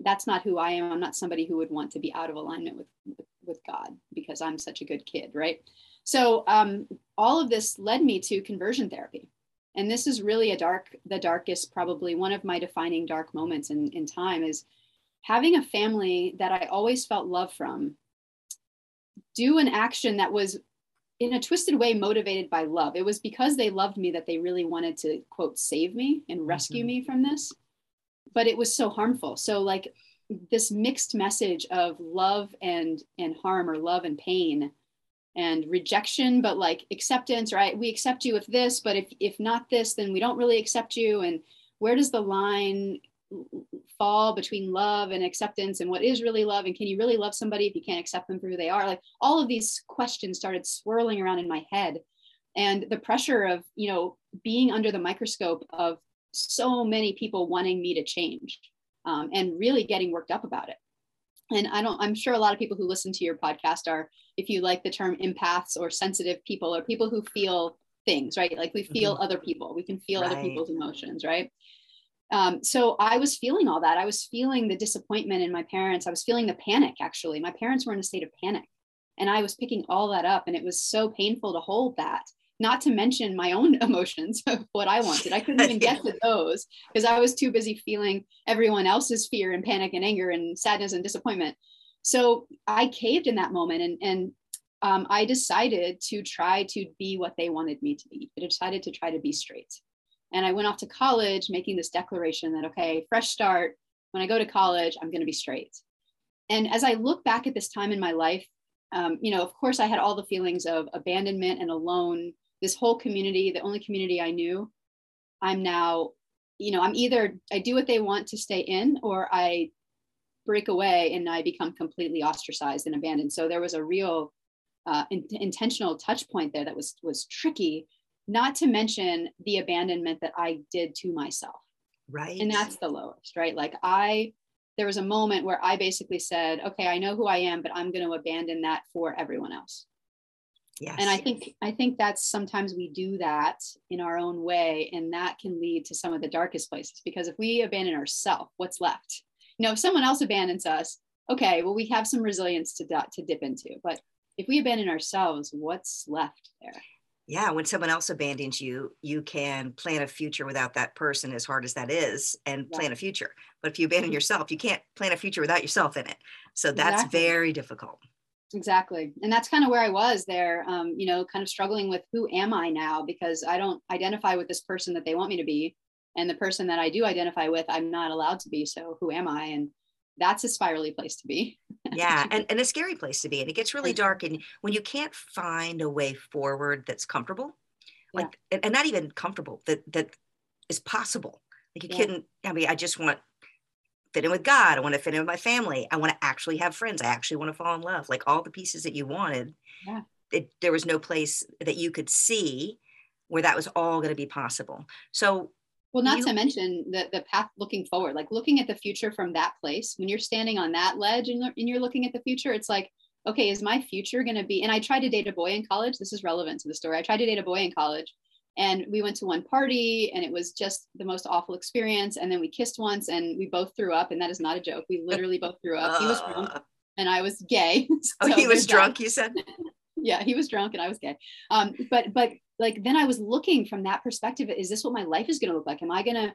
that's 0.00 0.26
not 0.26 0.42
who 0.42 0.58
I 0.58 0.72
am. 0.72 0.92
I'm 0.92 1.00
not 1.00 1.16
somebody 1.16 1.46
who 1.46 1.56
would 1.58 1.70
want 1.70 1.92
to 1.92 1.98
be 1.98 2.14
out 2.14 2.30
of 2.30 2.36
alignment 2.36 2.76
with, 2.76 2.86
with, 3.06 3.26
with 3.44 3.60
God 3.66 3.88
because 4.14 4.40
I'm 4.40 4.58
such 4.58 4.80
a 4.80 4.86
good 4.86 5.06
kid, 5.06 5.30
right? 5.34 5.62
So 6.04 6.44
um, 6.46 6.86
all 7.16 7.40
of 7.40 7.50
this 7.50 7.78
led 7.78 8.02
me 8.02 8.20
to 8.20 8.42
conversion 8.42 8.90
therapy. 8.90 9.28
And 9.74 9.90
this 9.90 10.06
is 10.06 10.22
really 10.22 10.52
a 10.52 10.56
dark, 10.56 10.94
the 11.06 11.18
darkest, 11.18 11.72
probably 11.72 12.14
one 12.14 12.32
of 12.32 12.44
my 12.44 12.58
defining 12.58 13.06
dark 13.06 13.34
moments 13.34 13.70
in, 13.70 13.90
in 13.92 14.06
time 14.06 14.42
is 14.42 14.64
having 15.22 15.56
a 15.56 15.62
family 15.62 16.36
that 16.38 16.52
I 16.52 16.66
always 16.66 17.04
felt 17.04 17.26
love 17.26 17.52
from 17.52 17.96
do 19.34 19.58
an 19.58 19.68
action 19.68 20.16
that 20.18 20.32
was 20.32 20.58
in 21.18 21.34
a 21.34 21.40
twisted 21.40 21.78
way 21.78 21.94
motivated 21.94 22.50
by 22.50 22.64
love. 22.64 22.96
It 22.96 23.04
was 23.04 23.18
because 23.18 23.56
they 23.56 23.70
loved 23.70 23.96
me 23.96 24.12
that 24.12 24.26
they 24.26 24.38
really 24.38 24.64
wanted 24.64 24.96
to 24.98 25.22
quote 25.30 25.58
save 25.58 25.94
me 25.94 26.22
and 26.28 26.46
rescue 26.46 26.80
mm-hmm. 26.80 26.86
me 26.86 27.04
from 27.04 27.22
this 27.22 27.52
but 28.36 28.46
it 28.46 28.58
was 28.58 28.76
so 28.76 28.90
harmful. 28.90 29.34
So 29.34 29.62
like 29.62 29.94
this 30.50 30.70
mixed 30.70 31.14
message 31.14 31.66
of 31.70 31.96
love 31.98 32.54
and 32.60 33.02
and 33.18 33.34
harm 33.42 33.70
or 33.70 33.78
love 33.78 34.04
and 34.04 34.18
pain 34.18 34.70
and 35.36 35.64
rejection 35.68 36.42
but 36.42 36.58
like 36.58 36.84
acceptance 36.92 37.52
right? 37.52 37.76
We 37.76 37.88
accept 37.88 38.26
you 38.26 38.34
with 38.34 38.46
this 38.46 38.80
but 38.80 38.94
if 38.94 39.06
if 39.20 39.40
not 39.40 39.70
this 39.70 39.94
then 39.94 40.12
we 40.12 40.20
don't 40.20 40.36
really 40.36 40.58
accept 40.58 40.96
you. 40.96 41.22
And 41.22 41.40
where 41.78 41.96
does 41.96 42.10
the 42.10 42.20
line 42.20 42.98
fall 43.98 44.34
between 44.34 44.70
love 44.70 45.12
and 45.12 45.24
acceptance 45.24 45.80
and 45.80 45.88
what 45.88 46.04
is 46.04 46.22
really 46.22 46.44
love? 46.44 46.66
And 46.66 46.76
can 46.76 46.86
you 46.86 46.98
really 46.98 47.16
love 47.16 47.34
somebody 47.34 47.66
if 47.66 47.74
you 47.74 47.82
can't 47.82 48.00
accept 48.00 48.28
them 48.28 48.38
for 48.38 48.48
who 48.48 48.58
they 48.58 48.68
are? 48.68 48.86
Like 48.86 49.00
all 49.22 49.40
of 49.40 49.48
these 49.48 49.82
questions 49.88 50.36
started 50.36 50.66
swirling 50.66 51.22
around 51.22 51.38
in 51.38 51.48
my 51.48 51.64
head. 51.72 52.00
And 52.54 52.84
the 52.90 52.98
pressure 52.98 53.44
of 53.44 53.64
you 53.76 53.88
know 53.88 54.18
being 54.44 54.72
under 54.72 54.92
the 54.92 54.98
microscope 54.98 55.64
of 55.70 55.98
so 56.36 56.84
many 56.84 57.14
people 57.14 57.48
wanting 57.48 57.80
me 57.80 57.94
to 57.94 58.04
change 58.04 58.58
um, 59.04 59.30
and 59.32 59.58
really 59.58 59.84
getting 59.84 60.12
worked 60.12 60.30
up 60.30 60.44
about 60.44 60.68
it. 60.68 60.76
And 61.52 61.68
I 61.68 61.80
don't, 61.82 62.00
I'm 62.00 62.14
sure 62.14 62.34
a 62.34 62.38
lot 62.38 62.52
of 62.52 62.58
people 62.58 62.76
who 62.76 62.88
listen 62.88 63.12
to 63.12 63.24
your 63.24 63.36
podcast 63.36 63.88
are, 63.88 64.10
if 64.36 64.48
you 64.48 64.60
like 64.60 64.82
the 64.82 64.90
term 64.90 65.16
empaths 65.16 65.76
or 65.78 65.90
sensitive 65.90 66.44
people 66.44 66.74
or 66.74 66.82
people 66.82 67.08
who 67.08 67.22
feel 67.22 67.78
things, 68.04 68.36
right? 68.36 68.56
Like 68.56 68.74
we 68.74 68.82
feel 68.82 69.14
mm-hmm. 69.14 69.22
other 69.22 69.38
people, 69.38 69.74
we 69.74 69.84
can 69.84 70.00
feel 70.00 70.22
right. 70.22 70.32
other 70.32 70.42
people's 70.42 70.70
emotions, 70.70 71.24
right? 71.24 71.50
Um, 72.32 72.64
so 72.64 72.96
I 72.98 73.18
was 73.18 73.36
feeling 73.36 73.68
all 73.68 73.80
that. 73.82 73.98
I 73.98 74.04
was 74.04 74.24
feeling 74.24 74.66
the 74.66 74.76
disappointment 74.76 75.42
in 75.42 75.52
my 75.52 75.62
parents. 75.62 76.06
I 76.06 76.10
was 76.10 76.24
feeling 76.24 76.46
the 76.46 76.54
panic, 76.54 76.94
actually. 77.00 77.38
My 77.38 77.52
parents 77.52 77.86
were 77.86 77.92
in 77.92 78.00
a 78.00 78.04
state 78.04 78.24
of 78.24 78.30
panic. 78.42 78.64
And 79.18 79.30
I 79.30 79.42
was 79.42 79.54
picking 79.54 79.84
all 79.88 80.08
that 80.08 80.24
up. 80.24 80.44
And 80.46 80.56
it 80.56 80.64
was 80.64 80.82
so 80.82 81.08
painful 81.08 81.54
to 81.54 81.60
hold 81.60 81.96
that 81.96 82.22
not 82.58 82.80
to 82.82 82.90
mention 82.90 83.36
my 83.36 83.52
own 83.52 83.74
emotions 83.82 84.42
of 84.46 84.64
what 84.72 84.88
I 84.88 85.00
wanted. 85.00 85.32
I 85.32 85.40
couldn't 85.40 85.62
even 85.62 85.78
get 85.80 86.02
to 86.02 86.14
those 86.22 86.66
because 86.92 87.04
I 87.04 87.18
was 87.18 87.34
too 87.34 87.50
busy 87.50 87.80
feeling 87.84 88.24
everyone 88.46 88.86
else's 88.86 89.28
fear 89.28 89.52
and 89.52 89.64
panic 89.64 89.92
and 89.94 90.04
anger 90.04 90.30
and 90.30 90.58
sadness 90.58 90.92
and 90.92 91.02
disappointment. 91.02 91.56
So 92.02 92.46
I 92.66 92.88
caved 92.88 93.26
in 93.26 93.34
that 93.36 93.52
moment 93.52 93.82
and, 93.82 93.98
and 94.00 94.32
um, 94.82 95.06
I 95.10 95.24
decided 95.24 96.00
to 96.02 96.22
try 96.22 96.64
to 96.70 96.86
be 96.98 97.18
what 97.18 97.34
they 97.36 97.48
wanted 97.48 97.82
me 97.82 97.96
to 97.96 98.08
be. 98.08 98.30
I 98.38 98.46
decided 98.46 98.82
to 98.84 98.90
try 98.90 99.10
to 99.10 99.18
be 99.18 99.32
straight. 99.32 99.72
And 100.32 100.44
I 100.44 100.52
went 100.52 100.68
off 100.68 100.76
to 100.78 100.86
college 100.86 101.46
making 101.50 101.76
this 101.76 101.88
declaration 101.88 102.52
that, 102.52 102.66
okay, 102.66 103.06
fresh 103.08 103.28
start. 103.28 103.76
When 104.12 104.22
I 104.22 104.26
go 104.26 104.38
to 104.38 104.46
college, 104.46 104.96
I'm 105.00 105.10
going 105.10 105.20
to 105.20 105.26
be 105.26 105.32
straight. 105.32 105.76
And 106.48 106.72
as 106.72 106.84
I 106.84 106.92
look 106.92 107.24
back 107.24 107.46
at 107.46 107.54
this 107.54 107.68
time 107.68 107.90
in 107.90 108.00
my 108.00 108.12
life, 108.12 108.46
um, 108.92 109.18
you 109.20 109.34
know, 109.34 109.42
of 109.42 109.52
course, 109.54 109.80
I 109.80 109.86
had 109.86 109.98
all 109.98 110.14
the 110.14 110.24
feelings 110.24 110.64
of 110.64 110.88
abandonment 110.92 111.60
and 111.60 111.70
alone 111.70 112.32
this 112.66 112.74
whole 112.74 112.98
community, 112.98 113.52
the 113.52 113.60
only 113.60 113.78
community 113.78 114.20
I 114.20 114.32
knew, 114.32 114.68
I'm 115.40 115.62
now, 115.62 116.10
you 116.58 116.72
know, 116.72 116.82
I'm 116.82 116.96
either 116.96 117.36
I 117.52 117.60
do 117.60 117.76
what 117.76 117.86
they 117.86 118.00
want 118.00 118.26
to 118.28 118.36
stay 118.36 118.58
in 118.58 118.98
or 119.04 119.28
I 119.30 119.70
break 120.44 120.66
away 120.66 121.14
and 121.14 121.28
I 121.28 121.42
become 121.42 121.74
completely 121.74 122.24
ostracized 122.24 122.86
and 122.86 122.96
abandoned. 122.96 123.32
So 123.32 123.46
there 123.46 123.60
was 123.60 123.74
a 123.74 123.84
real 123.84 124.32
uh, 124.84 125.04
in, 125.12 125.24
intentional 125.30 125.96
touch 125.96 126.28
point 126.28 126.52
there 126.52 126.64
that 126.64 126.74
was 126.74 126.96
was 127.04 127.26
tricky. 127.26 127.86
Not 128.26 128.56
to 128.56 128.66
mention 128.66 129.28
the 129.44 129.58
abandonment 129.58 130.18
that 130.22 130.32
I 130.36 130.58
did 130.72 130.96
to 130.96 131.12
myself. 131.12 131.60
Right. 132.10 132.40
And 132.40 132.50
that's 132.50 132.76
the 132.78 132.88
lowest, 132.88 133.36
right? 133.36 133.54
Like 133.54 133.74
I, 133.84 134.32
there 134.76 134.86
was 134.86 134.96
a 134.96 135.02
moment 135.02 135.46
where 135.46 135.60
I 135.62 135.76
basically 135.76 136.18
said, 136.18 136.58
okay, 136.66 136.88
I 136.88 136.98
know 136.98 137.14
who 137.14 137.28
I 137.28 137.38
am, 137.38 137.62
but 137.62 137.70
I'm 137.76 137.92
going 137.92 138.04
to 138.04 138.14
abandon 138.14 138.62
that 138.62 138.82
for 138.92 139.14
everyone 139.16 139.52
else. 139.52 139.86
Yes. 140.80 140.96
And 140.98 141.08
I 141.08 141.16
think 141.16 141.54
I 141.62 141.70
think 141.70 141.96
that's 141.96 142.28
sometimes 142.28 142.74
we 142.74 142.90
do 142.90 143.18
that 143.18 143.60
in 143.90 144.00
our 144.00 144.18
own 144.18 144.42
way, 144.42 144.90
and 144.92 145.12
that 145.12 145.38
can 145.38 145.60
lead 145.60 145.86
to 145.86 145.94
some 145.94 146.12
of 146.12 146.20
the 146.20 146.28
darkest 146.28 146.68
places. 146.70 147.00
Because 147.04 147.28
if 147.28 147.34
we 147.38 147.62
abandon 147.62 147.94
ourselves, 147.94 148.50
what's 148.56 148.80
left? 148.80 149.22
You 149.58 149.66
know, 149.66 149.72
if 149.72 149.78
someone 149.78 150.04
else 150.04 150.20
abandons 150.20 150.66
us, 150.66 150.98
okay, 151.30 151.62
well, 151.62 151.74
we 151.74 151.86
have 151.88 152.06
some 152.06 152.20
resilience 152.20 152.74
to 152.74 152.84
to 152.86 153.22
dip 153.22 153.42
into. 153.42 153.76
But 153.82 154.00
if 154.36 154.46
we 154.48 154.58
abandon 154.58 154.88
ourselves, 154.88 155.50
what's 155.52 156.04
left 156.08 156.50
there? 156.60 156.82
Yeah, 157.26 157.50
when 157.50 157.64
someone 157.64 157.90
else 157.90 158.08
abandons 158.10 158.60
you, 158.60 158.92
you 159.02 159.20
can 159.20 159.72
plan 159.72 160.02
a 160.02 160.06
future 160.06 160.46
without 160.46 160.74
that 160.74 160.94
person, 160.94 161.32
as 161.32 161.44
hard 161.44 161.64
as 161.64 161.74
that 161.74 161.90
is, 161.90 162.36
and 162.46 162.66
yeah. 162.70 162.78
plan 162.78 162.92
a 162.92 162.96
future. 162.96 163.30
But 163.62 163.72
if 163.72 163.78
you 163.78 163.86
abandon 163.86 164.10
mm-hmm. 164.10 164.14
yourself, 164.14 164.50
you 164.50 164.58
can't 164.58 164.82
plan 164.94 165.12
a 165.12 165.16
future 165.16 165.40
without 165.40 165.62
yourself 165.62 165.96
in 165.96 166.06
it. 166.06 166.18
So 166.54 166.70
that's 166.70 167.02
exactly. 167.02 167.20
very 167.20 167.52
difficult. 167.52 167.98
Exactly. 168.54 169.12
And 169.22 169.32
that's 169.32 169.48
kind 169.48 169.64
of 169.64 169.70
where 169.70 169.80
I 169.80 169.88
was 169.88 170.24
there, 170.24 170.64
um, 170.68 170.94
you 170.96 171.06
know, 171.06 171.24
kind 171.24 171.42
of 171.42 171.48
struggling 171.48 171.88
with 171.88 172.02
who 172.12 172.28
am 172.32 172.54
I 172.54 172.68
now 172.70 173.02
because 173.02 173.44
I 173.46 173.58
don't 173.58 173.82
identify 173.90 174.36
with 174.36 174.48
this 174.48 174.60
person 174.60 174.94
that 174.94 175.04
they 175.04 175.14
want 175.14 175.30
me 175.30 175.36
to 175.38 175.44
be. 175.44 175.76
And 176.16 176.30
the 176.30 176.34
person 176.34 176.68
that 176.68 176.78
I 176.78 176.88
do 176.88 177.04
identify 177.04 177.48
with, 177.48 177.66
I'm 177.68 177.90
not 177.90 178.10
allowed 178.10 178.40
to 178.40 178.48
be. 178.48 178.64
So 178.64 178.96
who 179.00 179.10
am 179.10 179.28
I? 179.28 179.44
And 179.46 179.68
that's 180.16 180.44
a 180.44 180.48
spirally 180.48 180.92
place 180.92 181.16
to 181.16 181.26
be. 181.26 181.58
yeah. 181.92 182.26
And, 182.30 182.46
and 182.48 182.60
a 182.60 182.64
scary 182.64 182.94
place 182.94 183.20
to 183.22 183.28
be. 183.28 183.40
And 183.40 183.50
it 183.50 183.54
gets 183.54 183.74
really 183.74 183.92
dark. 183.92 184.22
And 184.22 184.42
when 184.60 184.72
you 184.72 184.80
can't 184.80 185.14
find 185.14 185.82
a 185.82 185.90
way 185.90 186.14
forward 186.14 186.84
that's 186.86 187.04
comfortable, 187.04 187.56
like, 188.14 188.38
yeah. 188.50 188.60
and 188.62 188.72
not 188.72 188.86
even 188.86 189.10
comfortable, 189.10 189.62
that, 189.66 189.82
that 189.92 190.10
is 190.68 190.78
possible. 190.78 191.42
Like 191.74 191.82
you 191.82 191.88
yeah. 191.92 191.96
couldn't, 191.96 192.24
I 192.44 192.52
mean, 192.52 192.68
I 192.68 192.74
just 192.76 192.98
want 192.98 193.18
fit 194.16 194.24
in 194.24 194.30
with 194.30 194.42
God. 194.42 194.78
I 194.78 194.80
want 194.80 194.94
to 194.94 194.98
fit 194.98 195.12
in 195.12 195.20
with 195.20 195.26
my 195.26 195.36
family. 195.36 195.86
I 195.90 195.96
want 195.96 196.10
to 196.10 196.24
actually 196.24 196.56
have 196.56 196.74
friends. 196.74 197.02
I 197.02 197.06
actually 197.06 197.36
want 197.36 197.50
to 197.50 197.52
fall 197.52 197.74
in 197.74 197.82
love. 197.82 198.08
Like 198.08 198.22
all 198.26 198.40
the 198.40 198.50
pieces 198.50 198.84
that 198.84 198.94
you 198.94 199.04
wanted, 199.04 199.54
yeah. 199.86 200.00
it, 200.32 200.50
there 200.62 200.72
was 200.72 200.86
no 200.86 200.98
place 200.98 201.44
that 201.60 201.76
you 201.76 201.90
could 201.90 202.08
see 202.08 202.78
where 203.28 203.42
that 203.42 203.54
was 203.54 203.66
all 203.76 204.00
going 204.00 204.08
to 204.08 204.16
be 204.16 204.24
possible. 204.24 204.86
So, 205.12 205.50
well, 205.92 206.02
not 206.02 206.18
you, 206.18 206.24
to 206.24 206.32
mention 206.32 206.86
the, 206.90 207.10
the 207.12 207.24
path 207.30 207.50
looking 207.58 207.84
forward, 207.84 208.14
like 208.14 208.30
looking 208.30 208.58
at 208.58 208.66
the 208.66 208.74
future 208.74 209.12
from 209.12 209.34
that 209.34 209.52
place. 209.60 209.96
When 209.98 210.08
you're 210.08 210.18
standing 210.18 210.56
on 210.58 210.72
that 210.72 210.96
ledge 210.96 211.28
and, 211.28 211.42
and 211.44 211.68
you're 211.68 211.78
looking 211.78 212.06
at 212.06 212.14
the 212.14 212.20
future, 212.20 212.54
it's 212.54 212.70
like, 212.70 212.90
okay, 213.26 213.50
is 213.50 213.60
my 213.60 213.82
future 213.82 214.22
going 214.22 214.36
to 214.36 214.44
be? 214.44 214.62
And 214.62 214.72
I 214.72 214.78
tried 214.78 215.00
to 215.00 215.10
date 215.10 215.28
a 215.28 215.32
boy 215.32 215.50
in 215.50 215.66
college. 215.66 215.98
This 215.98 216.14
is 216.14 216.24
relevant 216.24 216.60
to 216.60 216.68
the 216.68 216.74
story. 216.74 216.96
I 216.96 217.02
tried 217.02 217.18
to 217.18 217.26
date 217.26 217.38
a 217.38 217.42
boy 217.42 217.58
in 217.58 217.72
college 217.72 218.14
and 218.58 218.86
we 218.90 219.02
went 219.02 219.16
to 219.16 219.26
one 219.26 219.42
party 219.42 220.12
and 220.14 220.24
it 220.24 220.32
was 220.32 220.52
just 220.52 220.88
the 220.96 221.04
most 221.04 221.26
awful 221.28 221.54
experience 221.54 222.16
and 222.16 222.30
then 222.30 222.40
we 222.40 222.48
kissed 222.48 222.78
once 222.78 223.08
and 223.08 223.36
we 223.38 223.46
both 223.46 223.72
threw 223.76 223.92
up 223.92 224.10
and 224.10 224.20
that 224.20 224.30
is 224.30 224.40
not 224.40 224.56
a 224.56 224.60
joke 224.60 224.84
we 224.88 225.02
literally 225.04 225.38
both 225.38 225.56
threw 225.62 225.76
up 225.78 226.00
he 226.00 226.06
was 226.06 226.20
drunk 226.32 226.50
and 226.96 227.08
I 227.08 227.22
was 227.22 227.42
gay. 227.48 227.88
oh, 228.20 228.32
he 228.32 228.46
was 228.46 228.66
drunk, 228.66 228.96
that. 228.96 229.02
you 229.02 229.10
said? 229.10 229.32
yeah, 229.96 230.22
he 230.22 230.34
was 230.34 230.48
drunk 230.48 230.74
and 230.74 230.82
I 230.82 230.88
was 230.88 230.98
gay. 230.98 231.16
Um, 231.50 231.74
but 231.90 232.12
but 232.12 232.32
like 232.58 232.82
then 232.82 232.96
I 232.96 233.04
was 233.04 233.18
looking 233.18 233.66
from 233.66 233.82
that 233.84 234.02
perspective, 234.02 234.50
is 234.50 234.68
this 234.68 234.84
what 234.84 234.94
my 234.94 235.04
life 235.04 235.28
is 235.28 235.38
gonna 235.38 235.54
look 235.54 235.66
like? 235.66 235.82
Am 235.82 235.90
I 235.90 236.02
gonna 236.02 236.34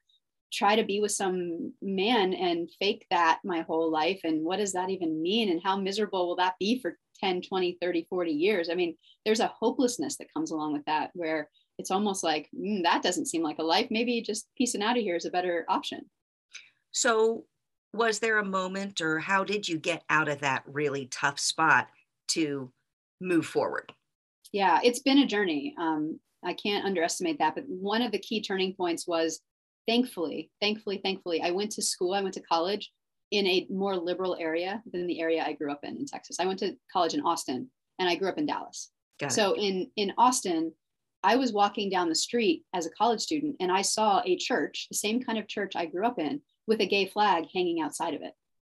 try 0.53 0.75
to 0.75 0.83
be 0.83 0.99
with 0.99 1.11
some 1.11 1.73
man 1.81 2.33
and 2.33 2.69
fake 2.79 3.05
that 3.09 3.39
my 3.43 3.61
whole 3.61 3.89
life? 3.89 4.21
And 4.23 4.43
what 4.43 4.57
does 4.57 4.73
that 4.73 4.89
even 4.89 5.21
mean? 5.21 5.49
And 5.49 5.61
how 5.63 5.77
miserable 5.77 6.27
will 6.27 6.35
that 6.37 6.55
be 6.59 6.79
for 6.79 6.97
10, 7.21 7.41
20, 7.41 7.77
30, 7.81 8.05
40 8.09 8.31
years? 8.31 8.69
I 8.69 8.75
mean, 8.75 8.97
there's 9.25 9.39
a 9.39 9.47
hopelessness 9.47 10.17
that 10.17 10.33
comes 10.33 10.51
along 10.51 10.73
with 10.73 10.83
that 10.85 11.11
where 11.13 11.49
it's 11.81 11.91
almost 11.91 12.23
like 12.23 12.47
mm, 12.55 12.83
that 12.83 13.01
doesn't 13.01 13.25
seem 13.25 13.41
like 13.41 13.57
a 13.57 13.63
life. 13.63 13.87
Maybe 13.89 14.21
just 14.21 14.47
piecing 14.55 14.83
out 14.83 14.97
of 14.97 15.03
here 15.03 15.15
is 15.15 15.25
a 15.25 15.31
better 15.31 15.65
option. 15.67 16.01
So, 16.91 17.45
was 17.93 18.19
there 18.19 18.37
a 18.37 18.45
moment, 18.45 19.01
or 19.01 19.19
how 19.19 19.43
did 19.43 19.67
you 19.67 19.77
get 19.77 20.03
out 20.09 20.29
of 20.29 20.39
that 20.41 20.63
really 20.67 21.07
tough 21.07 21.39
spot 21.39 21.87
to 22.29 22.71
move 23.19 23.45
forward? 23.45 23.91
Yeah, 24.53 24.79
it's 24.83 24.99
been 24.99 25.17
a 25.17 25.25
journey. 25.25 25.73
Um, 25.79 26.19
I 26.45 26.53
can't 26.53 26.85
underestimate 26.85 27.39
that. 27.39 27.55
But 27.55 27.65
one 27.67 28.01
of 28.01 28.11
the 28.11 28.19
key 28.19 28.41
turning 28.41 28.73
points 28.75 29.07
was 29.07 29.41
thankfully, 29.87 30.51
thankfully, 30.61 30.99
thankfully, 31.03 31.41
I 31.41 31.51
went 31.51 31.71
to 31.71 31.81
school, 31.81 32.13
I 32.13 32.21
went 32.21 32.35
to 32.35 32.41
college 32.41 32.91
in 33.31 33.47
a 33.47 33.65
more 33.69 33.95
liberal 33.95 34.37
area 34.39 34.83
than 34.91 35.07
the 35.07 35.19
area 35.19 35.43
I 35.45 35.53
grew 35.53 35.71
up 35.71 35.79
in 35.83 35.97
in 35.97 36.05
Texas. 36.05 36.37
I 36.39 36.45
went 36.45 36.59
to 36.59 36.75
college 36.91 37.13
in 37.13 37.21
Austin 37.21 37.69
and 37.97 38.07
I 38.09 38.15
grew 38.15 38.29
up 38.29 38.37
in 38.37 38.45
Dallas. 38.45 38.91
so 39.29 39.55
in 39.55 39.89
in 39.95 40.13
Austin, 40.17 40.73
I 41.23 41.35
was 41.35 41.53
walking 41.53 41.89
down 41.89 42.09
the 42.09 42.15
street 42.15 42.63
as 42.73 42.85
a 42.85 42.91
college 42.91 43.21
student 43.21 43.57
and 43.59 43.71
I 43.71 43.83
saw 43.83 44.21
a 44.25 44.37
church, 44.37 44.87
the 44.89 44.97
same 44.97 45.21
kind 45.21 45.37
of 45.37 45.47
church 45.47 45.75
I 45.75 45.85
grew 45.85 46.05
up 46.05 46.19
in, 46.19 46.41
with 46.67 46.81
a 46.81 46.87
gay 46.87 47.05
flag 47.05 47.45
hanging 47.53 47.81
outside 47.81 48.13
of 48.13 48.21
it. 48.21 48.33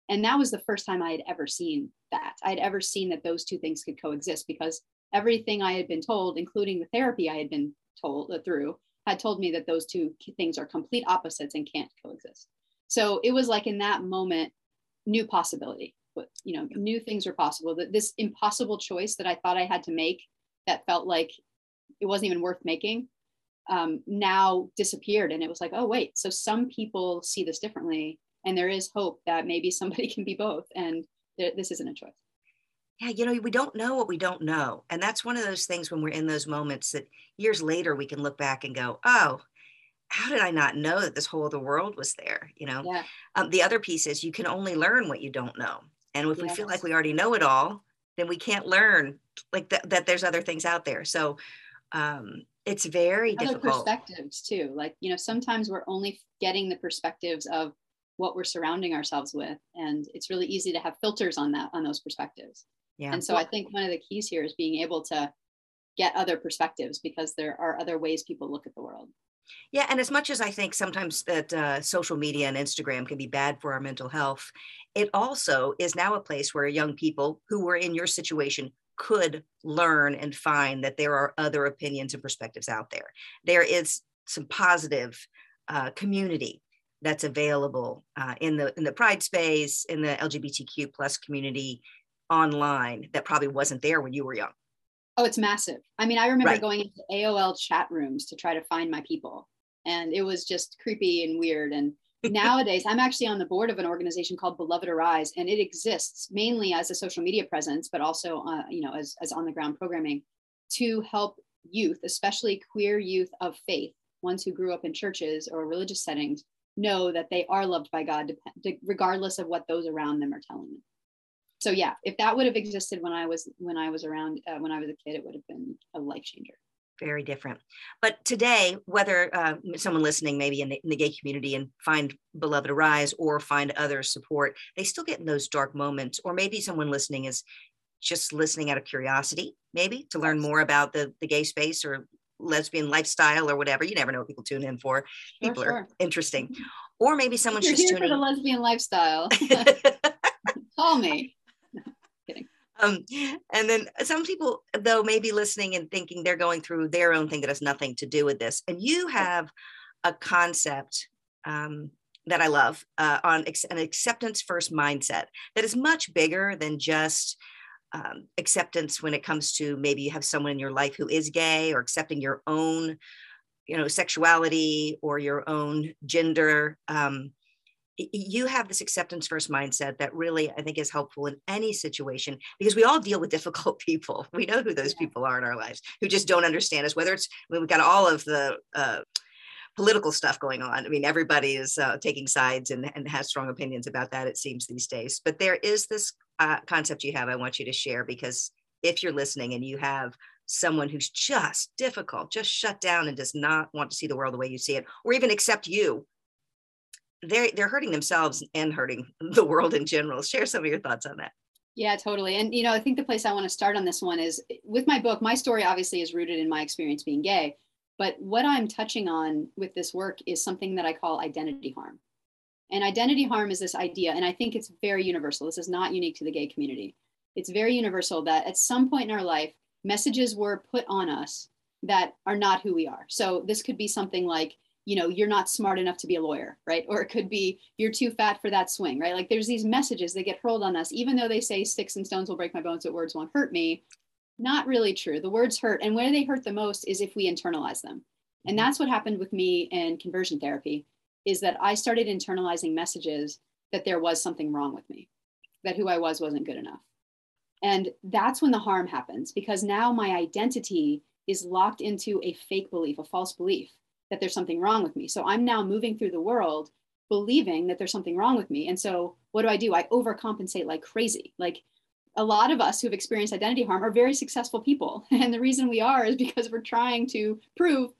And 0.08 0.24
that 0.24 0.38
was 0.38 0.50
the 0.50 0.62
first 0.66 0.84
time 0.84 1.02
I 1.02 1.12
had 1.12 1.22
ever 1.28 1.46
seen 1.46 1.90
that. 2.10 2.34
I 2.42 2.50
had 2.50 2.58
ever 2.58 2.80
seen 2.80 3.10
that 3.10 3.22
those 3.22 3.44
two 3.44 3.58
things 3.58 3.84
could 3.84 4.00
coexist 4.00 4.46
because 4.46 4.82
everything 5.14 5.62
I 5.62 5.72
had 5.72 5.88
been 5.88 6.00
told, 6.00 6.38
including 6.38 6.80
the 6.80 6.88
therapy 6.92 7.30
I 7.30 7.36
had 7.36 7.50
been 7.50 7.74
told 8.00 8.30
uh, 8.30 8.38
through, 8.44 8.78
had 9.06 9.18
told 9.18 9.40
me 9.40 9.52
that 9.52 9.66
those 9.66 9.86
two 9.86 10.14
things 10.36 10.58
are 10.58 10.66
complete 10.66 11.04
opposites 11.06 11.54
and 11.54 11.68
can't 11.72 11.90
coexist. 12.04 12.48
So 12.88 13.20
it 13.24 13.32
was 13.32 13.48
like 13.48 13.66
in 13.66 13.78
that 13.78 14.02
moment, 14.02 14.52
new 15.06 15.26
possibility. 15.26 15.94
But 16.14 16.28
you 16.44 16.56
know, 16.56 16.68
new 16.74 17.00
things 17.00 17.26
are 17.26 17.32
possible. 17.32 17.74
That 17.74 17.92
this 17.92 18.12
impossible 18.18 18.78
choice 18.78 19.16
that 19.16 19.26
I 19.26 19.36
thought 19.36 19.56
I 19.56 19.64
had 19.64 19.84
to 19.84 19.92
make 19.92 20.22
that 20.66 20.84
felt 20.86 21.06
like 21.06 21.32
it 22.00 22.06
wasn't 22.06 22.30
even 22.30 22.42
worth 22.42 22.58
making 22.64 23.08
um, 23.70 24.02
now 24.06 24.68
disappeared. 24.76 25.32
And 25.32 25.42
it 25.42 25.48
was 25.48 25.60
like 25.60 25.72
oh 25.74 25.86
wait 25.86 26.18
so 26.18 26.30
some 26.30 26.68
people 26.68 27.22
see 27.22 27.44
this 27.44 27.58
differently 27.58 28.18
and 28.44 28.56
there 28.56 28.68
is 28.68 28.90
hope 28.94 29.20
that 29.26 29.46
maybe 29.46 29.70
somebody 29.70 30.12
can 30.12 30.24
be 30.24 30.34
both 30.34 30.64
and 30.74 31.04
th- 31.38 31.54
this 31.56 31.70
isn't 31.70 31.88
a 31.88 31.94
choice. 31.94 32.10
Yeah 33.00 33.08
you 33.08 33.26
know 33.26 33.40
we 33.40 33.50
don't 33.50 33.74
know 33.74 33.94
what 33.94 34.08
we 34.08 34.18
don't 34.18 34.42
know. 34.42 34.84
And 34.90 35.02
that's 35.02 35.24
one 35.24 35.36
of 35.36 35.44
those 35.44 35.66
things 35.66 35.90
when 35.90 36.02
we're 36.02 36.10
in 36.10 36.26
those 36.26 36.46
moments 36.46 36.92
that 36.92 37.08
years 37.36 37.62
later 37.62 37.94
we 37.94 38.06
can 38.06 38.22
look 38.22 38.38
back 38.38 38.64
and 38.64 38.74
go 38.74 39.00
oh 39.04 39.40
how 40.08 40.28
did 40.28 40.40
i 40.42 40.50
not 40.50 40.76
know 40.76 41.00
that 41.00 41.14
this 41.14 41.24
whole 41.24 41.46
other 41.46 41.58
world 41.58 41.96
was 41.96 42.12
there 42.14 42.50
you 42.56 42.66
know? 42.66 42.82
Yeah. 42.84 43.02
um, 43.34 43.48
the 43.48 43.62
other 43.62 43.80
piece 43.80 44.06
is 44.06 44.22
you 44.22 44.30
can 44.30 44.46
only 44.46 44.74
learn 44.74 45.08
what 45.08 45.22
you 45.22 45.30
don't 45.30 45.58
know. 45.58 45.80
And 46.14 46.28
if 46.28 46.36
yes. 46.36 46.42
we 46.42 46.54
feel 46.54 46.66
like 46.66 46.82
we 46.82 46.92
already 46.92 47.14
know 47.14 47.34
it 47.34 47.42
all 47.42 47.82
then 48.16 48.28
we 48.28 48.36
can't 48.36 48.66
learn 48.66 49.18
like 49.52 49.68
th- 49.70 49.82
that 49.86 50.06
there's 50.06 50.24
other 50.24 50.42
things 50.42 50.64
out 50.64 50.84
there. 50.84 51.04
So 51.04 51.38
um, 51.92 52.44
it's 52.64 52.86
very 52.86 53.36
Other 53.38 53.54
difficult. 53.54 53.84
perspectives 53.84 54.42
too. 54.42 54.70
Like, 54.74 54.94
you 55.00 55.10
know, 55.10 55.16
sometimes 55.16 55.68
we're 55.68 55.84
only 55.86 56.20
getting 56.40 56.68
the 56.68 56.76
perspectives 56.76 57.46
of 57.46 57.72
what 58.16 58.36
we're 58.36 58.44
surrounding 58.44 58.94
ourselves 58.94 59.34
with. 59.34 59.58
And 59.74 60.06
it's 60.14 60.30
really 60.30 60.46
easy 60.46 60.72
to 60.72 60.78
have 60.78 60.96
filters 61.00 61.38
on 61.38 61.52
that, 61.52 61.70
on 61.72 61.82
those 61.82 62.00
perspectives. 62.00 62.66
Yeah. 62.98 63.12
And 63.12 63.24
so 63.24 63.34
I 63.34 63.44
think 63.44 63.72
one 63.72 63.82
of 63.82 63.90
the 63.90 63.98
keys 63.98 64.28
here 64.28 64.44
is 64.44 64.54
being 64.54 64.80
able 64.82 65.02
to 65.02 65.32
get 65.96 66.14
other 66.14 66.36
perspectives 66.36 66.98
because 66.98 67.34
there 67.34 67.60
are 67.60 67.80
other 67.80 67.98
ways 67.98 68.22
people 68.22 68.50
look 68.50 68.66
at 68.66 68.74
the 68.74 68.82
world. 68.82 69.08
Yeah, 69.72 69.86
and 69.90 69.98
as 69.98 70.10
much 70.10 70.30
as 70.30 70.40
I 70.40 70.50
think 70.50 70.72
sometimes 70.72 71.24
that 71.24 71.52
uh, 71.52 71.80
social 71.80 72.16
media 72.16 72.46
and 72.48 72.56
Instagram 72.56 73.06
can 73.06 73.18
be 73.18 73.26
bad 73.26 73.60
for 73.60 73.72
our 73.72 73.80
mental 73.80 74.08
health, 74.08 74.50
it 74.94 75.10
also 75.12 75.74
is 75.78 75.96
now 75.96 76.14
a 76.14 76.20
place 76.20 76.54
where 76.54 76.66
young 76.66 76.94
people 76.94 77.40
who 77.48 77.64
were 77.64 77.76
in 77.76 77.94
your 77.94 78.06
situation 78.06 78.70
could 78.96 79.44
learn 79.64 80.14
and 80.14 80.34
find 80.34 80.84
that 80.84 80.96
there 80.96 81.14
are 81.16 81.34
other 81.38 81.66
opinions 81.66 82.14
and 82.14 82.22
perspectives 82.22 82.68
out 82.68 82.90
there. 82.90 83.06
There 83.44 83.62
is 83.62 84.00
some 84.26 84.46
positive 84.46 85.18
uh, 85.68 85.90
community 85.90 86.62
that's 87.02 87.24
available 87.24 88.04
uh, 88.16 88.34
in 88.40 88.56
the 88.56 88.72
in 88.76 88.84
the 88.84 88.92
pride 88.92 89.22
space 89.22 89.84
in 89.84 90.02
the 90.02 90.14
lgbtq 90.14 90.92
plus 90.94 91.18
community 91.18 91.82
online 92.30 93.08
that 93.12 93.24
probably 93.24 93.48
wasn't 93.48 93.82
there 93.82 94.00
when 94.00 94.12
you 94.12 94.24
were 94.24 94.34
young 94.34 94.52
oh 95.16 95.24
it's 95.24 95.38
massive 95.38 95.80
i 95.98 96.06
mean 96.06 96.18
i 96.18 96.28
remember 96.28 96.50
right. 96.50 96.60
going 96.60 96.80
into 96.80 97.02
aol 97.12 97.58
chat 97.58 97.86
rooms 97.90 98.26
to 98.26 98.36
try 98.36 98.54
to 98.54 98.62
find 98.62 98.90
my 98.90 99.02
people 99.06 99.48
and 99.84 100.12
it 100.12 100.22
was 100.22 100.44
just 100.44 100.76
creepy 100.82 101.24
and 101.24 101.38
weird 101.38 101.72
and 101.72 101.92
nowadays 102.30 102.84
i'm 102.86 103.00
actually 103.00 103.26
on 103.26 103.38
the 103.38 103.46
board 103.46 103.70
of 103.70 103.78
an 103.78 103.86
organization 103.86 104.36
called 104.36 104.56
beloved 104.56 104.88
arise 104.88 105.32
and 105.36 105.48
it 105.48 105.60
exists 105.60 106.28
mainly 106.30 106.72
as 106.72 106.90
a 106.90 106.94
social 106.94 107.22
media 107.22 107.44
presence 107.44 107.88
but 107.90 108.00
also 108.00 108.42
uh, 108.44 108.62
you 108.70 108.80
know 108.80 108.94
as, 108.94 109.16
as 109.20 109.32
on 109.32 109.44
the 109.44 109.52
ground 109.52 109.76
programming 109.76 110.22
to 110.70 111.00
help 111.00 111.36
youth 111.70 111.98
especially 112.04 112.62
queer 112.70 112.98
youth 112.98 113.30
of 113.40 113.56
faith 113.66 113.92
ones 114.22 114.44
who 114.44 114.52
grew 114.52 114.72
up 114.72 114.84
in 114.84 114.92
churches 114.92 115.48
or 115.50 115.66
religious 115.66 116.04
settings 116.04 116.44
know 116.76 117.12
that 117.12 117.28
they 117.30 117.44
are 117.48 117.66
loved 117.66 117.90
by 117.90 118.02
god 118.02 118.32
regardless 118.84 119.38
of 119.38 119.48
what 119.48 119.66
those 119.68 119.86
around 119.86 120.20
them 120.20 120.32
are 120.32 120.40
telling 120.46 120.68
them. 120.68 120.82
So 121.60 121.70
yeah 121.70 121.94
if 122.04 122.16
that 122.18 122.36
would 122.36 122.46
have 122.46 122.56
existed 122.56 123.02
when 123.02 123.12
i 123.12 123.26
was 123.26 123.48
when 123.58 123.76
i 123.76 123.90
was 123.90 124.04
around 124.04 124.40
uh, 124.46 124.58
when 124.58 124.72
i 124.72 124.78
was 124.78 124.90
a 124.90 124.96
kid 125.04 125.16
it 125.16 125.24
would 125.24 125.34
have 125.34 125.46
been 125.48 125.76
a 125.94 125.98
life 125.98 126.22
changer 126.22 126.54
very 127.00 127.22
different. 127.22 127.58
But 128.00 128.24
today, 128.24 128.76
whether 128.86 129.34
uh, 129.34 129.54
someone 129.76 130.02
listening 130.02 130.38
maybe 130.38 130.60
in 130.60 130.68
the, 130.68 130.80
in 130.82 130.90
the, 130.90 130.96
gay 130.96 131.14
community 131.18 131.54
and 131.54 131.68
find 131.84 132.14
Beloved 132.38 132.70
Arise 132.70 133.14
or 133.18 133.40
find 133.40 133.72
other 133.72 134.02
support, 134.02 134.56
they 134.76 134.84
still 134.84 135.04
get 135.04 135.20
in 135.20 135.26
those 135.26 135.48
dark 135.48 135.74
moments. 135.74 136.20
Or 136.24 136.32
maybe 136.32 136.60
someone 136.60 136.90
listening 136.90 137.24
is 137.24 137.42
just 138.00 138.32
listening 138.32 138.70
out 138.70 138.78
of 138.78 138.84
curiosity, 138.84 139.54
maybe 139.74 140.06
to 140.10 140.18
learn 140.18 140.40
more 140.40 140.60
about 140.60 140.92
the, 140.92 141.12
the 141.20 141.26
gay 141.26 141.44
space 141.44 141.84
or 141.84 142.06
lesbian 142.38 142.90
lifestyle 142.90 143.48
or 143.48 143.56
whatever. 143.56 143.84
You 143.84 143.94
never 143.94 144.12
know 144.12 144.18
what 144.18 144.28
people 144.28 144.44
tune 144.44 144.64
in 144.64 144.78
for. 144.78 145.04
People 145.40 145.62
sure. 145.62 145.72
are 145.72 145.88
interesting. 145.98 146.54
Or 146.98 147.16
maybe 147.16 147.36
someone's 147.36 147.66
just 147.66 147.88
tuning 147.88 148.02
for 148.02 148.08
the 148.08 148.16
lesbian 148.16 148.60
lifestyle. 148.60 149.28
Call 150.78 150.98
me. 150.98 151.36
Um, 152.82 153.04
and 153.52 153.68
then 153.68 153.86
some 154.02 154.24
people, 154.24 154.64
though, 154.78 155.02
may 155.02 155.18
be 155.18 155.32
listening 155.32 155.76
and 155.76 155.90
thinking 155.90 156.22
they're 156.22 156.36
going 156.36 156.60
through 156.60 156.88
their 156.88 157.14
own 157.14 157.28
thing 157.28 157.40
that 157.40 157.48
has 157.48 157.62
nothing 157.62 157.94
to 157.96 158.06
do 158.06 158.24
with 158.24 158.38
this. 158.38 158.62
And 158.68 158.82
you 158.82 159.06
have 159.06 159.50
a 160.04 160.12
concept 160.12 161.08
um, 161.44 161.90
that 162.26 162.40
I 162.40 162.48
love 162.48 162.84
uh, 162.98 163.20
on 163.24 163.44
ex- 163.46 163.64
an 163.64 163.78
acceptance 163.78 164.42
first 164.42 164.72
mindset 164.72 165.24
that 165.54 165.64
is 165.64 165.76
much 165.76 166.12
bigger 166.12 166.56
than 166.56 166.78
just 166.78 167.36
um, 167.92 168.26
acceptance 168.38 169.02
when 169.02 169.14
it 169.14 169.22
comes 169.22 169.52
to 169.54 169.76
maybe 169.76 170.02
you 170.02 170.10
have 170.10 170.24
someone 170.24 170.52
in 170.52 170.58
your 170.58 170.70
life 170.72 170.96
who 170.96 171.08
is 171.08 171.30
gay 171.30 171.72
or 171.72 171.80
accepting 171.80 172.20
your 172.20 172.42
own 172.46 172.96
you 173.66 173.76
know 173.76 173.86
sexuality 173.88 174.98
or 175.02 175.18
your 175.18 175.48
own 175.48 175.92
gender 176.04 176.78
um, 176.88 177.32
you 178.12 178.46
have 178.46 178.68
this 178.68 178.80
acceptance 178.80 179.26
first 179.26 179.50
mindset 179.50 179.98
that 179.98 180.14
really 180.14 180.50
i 180.52 180.62
think 180.62 180.78
is 180.78 180.90
helpful 180.90 181.26
in 181.26 181.36
any 181.48 181.72
situation 181.72 182.38
because 182.58 182.76
we 182.76 182.84
all 182.84 183.00
deal 183.00 183.20
with 183.20 183.30
difficult 183.42 183.78
people. 183.78 184.26
We 184.32 184.46
know 184.46 184.62
who 184.62 184.74
those 184.74 184.94
people 184.94 185.24
are 185.24 185.38
in 185.38 185.44
our 185.44 185.56
lives 185.56 185.82
who 186.00 186.08
just 186.08 186.28
don't 186.28 186.44
understand 186.44 186.86
us 186.86 186.96
whether 186.96 187.12
it's 187.12 187.28
I 187.50 187.54
mean, 187.54 187.62
we've 187.62 187.68
got 187.68 187.80
all 187.80 188.06
of 188.06 188.24
the 188.24 188.56
uh, 188.74 189.00
political 189.76 190.12
stuff 190.12 190.38
going 190.38 190.62
on. 190.62 190.86
I 190.86 190.88
mean 190.88 191.04
everybody 191.04 191.56
is 191.56 191.78
uh, 191.78 191.96
taking 191.98 192.26
sides 192.26 192.70
and, 192.70 192.90
and 192.94 193.08
has 193.08 193.28
strong 193.28 193.48
opinions 193.48 193.86
about 193.86 194.10
that 194.10 194.26
it 194.26 194.36
seems 194.36 194.66
these 194.66 194.86
days. 194.86 195.20
But 195.24 195.38
there 195.38 195.56
is 195.56 195.86
this 195.86 196.12
uh, 196.38 196.58
concept 196.66 197.04
you 197.04 197.12
have 197.12 197.28
i 197.28 197.36
want 197.36 197.58
you 197.58 197.64
to 197.64 197.72
share 197.72 198.04
because 198.04 198.50
if 198.82 199.02
you're 199.02 199.12
listening 199.12 199.54
and 199.54 199.64
you 199.64 199.76
have 199.76 200.16
someone 200.46 200.88
who's 200.88 201.08
just 201.08 201.70
difficult 201.78 202.32
just 202.32 202.50
shut 202.50 202.80
down 202.80 203.06
and 203.06 203.16
does 203.16 203.34
not 203.34 203.68
want 203.72 203.90
to 203.90 203.96
see 203.96 204.08
the 204.08 204.16
world 204.16 204.34
the 204.34 204.38
way 204.38 204.48
you 204.48 204.58
see 204.58 204.74
it 204.74 204.84
or 205.04 205.12
even 205.12 205.30
accept 205.30 205.68
you 205.68 206.04
they're 207.22 207.50
they're 207.54 207.68
hurting 207.68 207.90
themselves 207.90 208.44
and 208.54 208.72
hurting 208.72 209.06
the 209.20 209.44
world 209.44 209.74
in 209.74 209.86
general. 209.86 210.22
Share 210.22 210.46
some 210.46 210.64
of 210.64 210.70
your 210.70 210.80
thoughts 210.80 211.06
on 211.06 211.16
that. 211.18 211.32
Yeah, 211.74 211.96
totally. 211.96 212.36
And 212.36 212.54
you 212.54 212.62
know, 212.62 212.72
I 212.72 212.80
think 212.80 212.96
the 212.96 213.04
place 213.04 213.24
I 213.24 213.32
want 213.32 213.44
to 213.44 213.50
start 213.50 213.76
on 213.76 213.84
this 213.84 214.02
one 214.02 214.18
is 214.18 214.42
eh, 214.50 214.56
with 214.64 214.86
my 214.86 214.98
book. 214.98 215.22
My 215.22 215.34
story 215.34 215.64
obviously 215.64 216.02
is 216.02 216.14
rooted 216.14 216.38
in 216.38 216.48
my 216.48 216.62
experience 216.62 217.02
being 217.02 217.22
gay, 217.22 217.56
but 217.98 218.16
what 218.18 218.44
I'm 218.44 218.68
touching 218.68 219.08
on 219.08 219.48
with 219.56 219.74
this 219.74 219.94
work 219.94 220.18
is 220.26 220.44
something 220.44 220.74
that 220.76 220.86
I 220.86 220.92
call 220.92 221.20
identity 221.20 221.72
harm. 221.76 221.98
And 222.70 222.82
identity 222.82 223.24
harm 223.24 223.50
is 223.50 223.60
this 223.60 223.74
idea, 223.74 224.12
and 224.12 224.24
I 224.24 224.32
think 224.32 224.54
it's 224.54 224.72
very 224.80 225.04
universal. 225.04 225.46
This 225.46 225.58
is 225.58 225.68
not 225.68 225.92
unique 225.92 226.16
to 226.16 226.24
the 226.24 226.30
gay 226.30 226.46
community. 226.46 226.96
It's 227.36 227.50
very 227.50 227.74
universal 227.74 228.22
that 228.22 228.46
at 228.46 228.56
some 228.56 228.88
point 228.88 229.10
in 229.10 229.16
our 229.16 229.22
life, 229.22 229.52
messages 229.84 230.34
were 230.34 230.64
put 230.70 230.84
on 230.88 231.10
us 231.10 231.48
that 231.82 232.14
are 232.26 232.36
not 232.36 232.62
who 232.62 232.74
we 232.74 232.86
are. 232.86 233.04
So 233.08 233.44
this 233.46 233.62
could 233.62 233.76
be 233.76 233.88
something 233.88 234.24
like 234.26 234.56
you 234.84 234.96
know 234.96 235.08
you're 235.08 235.28
not 235.28 235.48
smart 235.48 235.78
enough 235.78 235.96
to 235.98 236.06
be 236.06 236.16
a 236.16 236.22
lawyer 236.22 236.58
right? 236.66 236.84
Or 236.88 237.00
it 237.00 237.08
could 237.08 237.28
be 237.28 237.60
you're 237.76 237.92
too 237.92 238.10
fat 238.10 238.40
for 238.40 238.50
that 238.50 238.70
swing 238.70 238.98
right? 238.98 239.14
Like 239.14 239.28
there's 239.28 239.46
these 239.46 239.64
messages 239.64 240.14
that 240.14 240.24
get 240.24 240.40
hurled 240.42 240.62
on 240.62 240.76
us. 240.76 240.92
Even 240.92 241.16
though 241.16 241.28
they 241.28 241.40
say 241.40 241.64
sticks 241.64 241.96
and 241.96 242.06
stones 242.06 242.28
will 242.28 242.36
break 242.36 242.54
my 242.54 242.62
bones 242.62 242.84
but 242.84 242.92
words 242.92 243.14
won't 243.14 243.30
hurt 243.34 243.52
me 243.52 243.84
not 244.38 244.66
really 244.66 244.92
true. 244.92 245.20
The 245.20 245.30
words 245.30 245.58
hurt 245.60 245.82
and 245.82 245.94
where 245.94 246.10
they 246.10 246.24
hurt 246.24 246.42
the 246.44 246.52
most 246.52 246.84
is 246.88 247.00
if 247.00 247.14
we 247.14 247.32
internalize 247.32 247.80
them. 247.80 248.02
And 248.44 248.56
mm-hmm. 248.56 248.64
that's 248.64 248.78
what 248.78 248.88
happened 248.88 249.18
with 249.18 249.32
me 249.32 249.68
in 249.70 249.98
conversion 249.98 250.40
therapy 250.40 250.86
is 251.24 251.40
that 251.40 251.56
i 251.60 251.74
started 251.74 252.06
internalizing 252.06 252.74
messages 252.74 253.38
that 253.70 253.84
there 253.84 254.00
was 254.00 254.22
something 254.22 254.52
wrong 254.52 254.74
with 254.74 254.88
me 254.90 255.08
that 255.64 255.76
who 255.76 255.88
i 255.88 255.98
was 255.98 256.20
wasn't 256.20 256.46
good 256.46 256.56
enough. 256.56 256.80
And 257.62 257.90
that's 258.02 258.42
when 258.42 258.50
the 258.50 258.58
harm 258.58 258.88
happens 258.88 259.30
because 259.30 259.62
now 259.62 259.92
my 259.92 260.16
identity 260.16 261.02
is 261.28 261.44
locked 261.44 261.80
into 261.80 262.20
a 262.24 262.32
fake 262.32 262.70
belief 262.70 262.98
a 262.98 263.04
false 263.04 263.32
belief 263.32 263.70
that 264.12 264.20
there's 264.20 264.34
something 264.34 264.60
wrong 264.60 264.82
with 264.82 264.94
me. 264.94 265.08
So 265.08 265.24
I'm 265.26 265.42
now 265.42 265.64
moving 265.64 265.96
through 265.96 266.10
the 266.10 266.20
world 266.20 266.70
believing 267.08 267.66
that 267.66 267.78
there's 267.78 267.90
something 267.90 268.14
wrong 268.14 268.36
with 268.36 268.50
me. 268.50 268.68
And 268.68 268.78
so 268.78 269.16
what 269.30 269.40
do 269.40 269.48
I 269.48 269.56
do? 269.56 269.74
I 269.74 269.84
overcompensate 269.84 270.66
like 270.66 270.82
crazy. 270.82 271.32
Like 271.38 271.62
a 272.14 272.22
lot 272.22 272.50
of 272.50 272.60
us 272.60 272.82
who've 272.82 272.92
experienced 272.92 273.32
identity 273.32 273.64
harm 273.64 273.82
are 273.82 273.90
very 273.90 274.12
successful 274.12 274.60
people. 274.60 275.06
And 275.10 275.32
the 275.32 275.40
reason 275.40 275.70
we 275.70 275.80
are 275.80 276.04
is 276.04 276.16
because 276.16 276.50
we're 276.50 276.60
trying 276.60 277.06
to 277.08 277.40
prove 277.56 277.92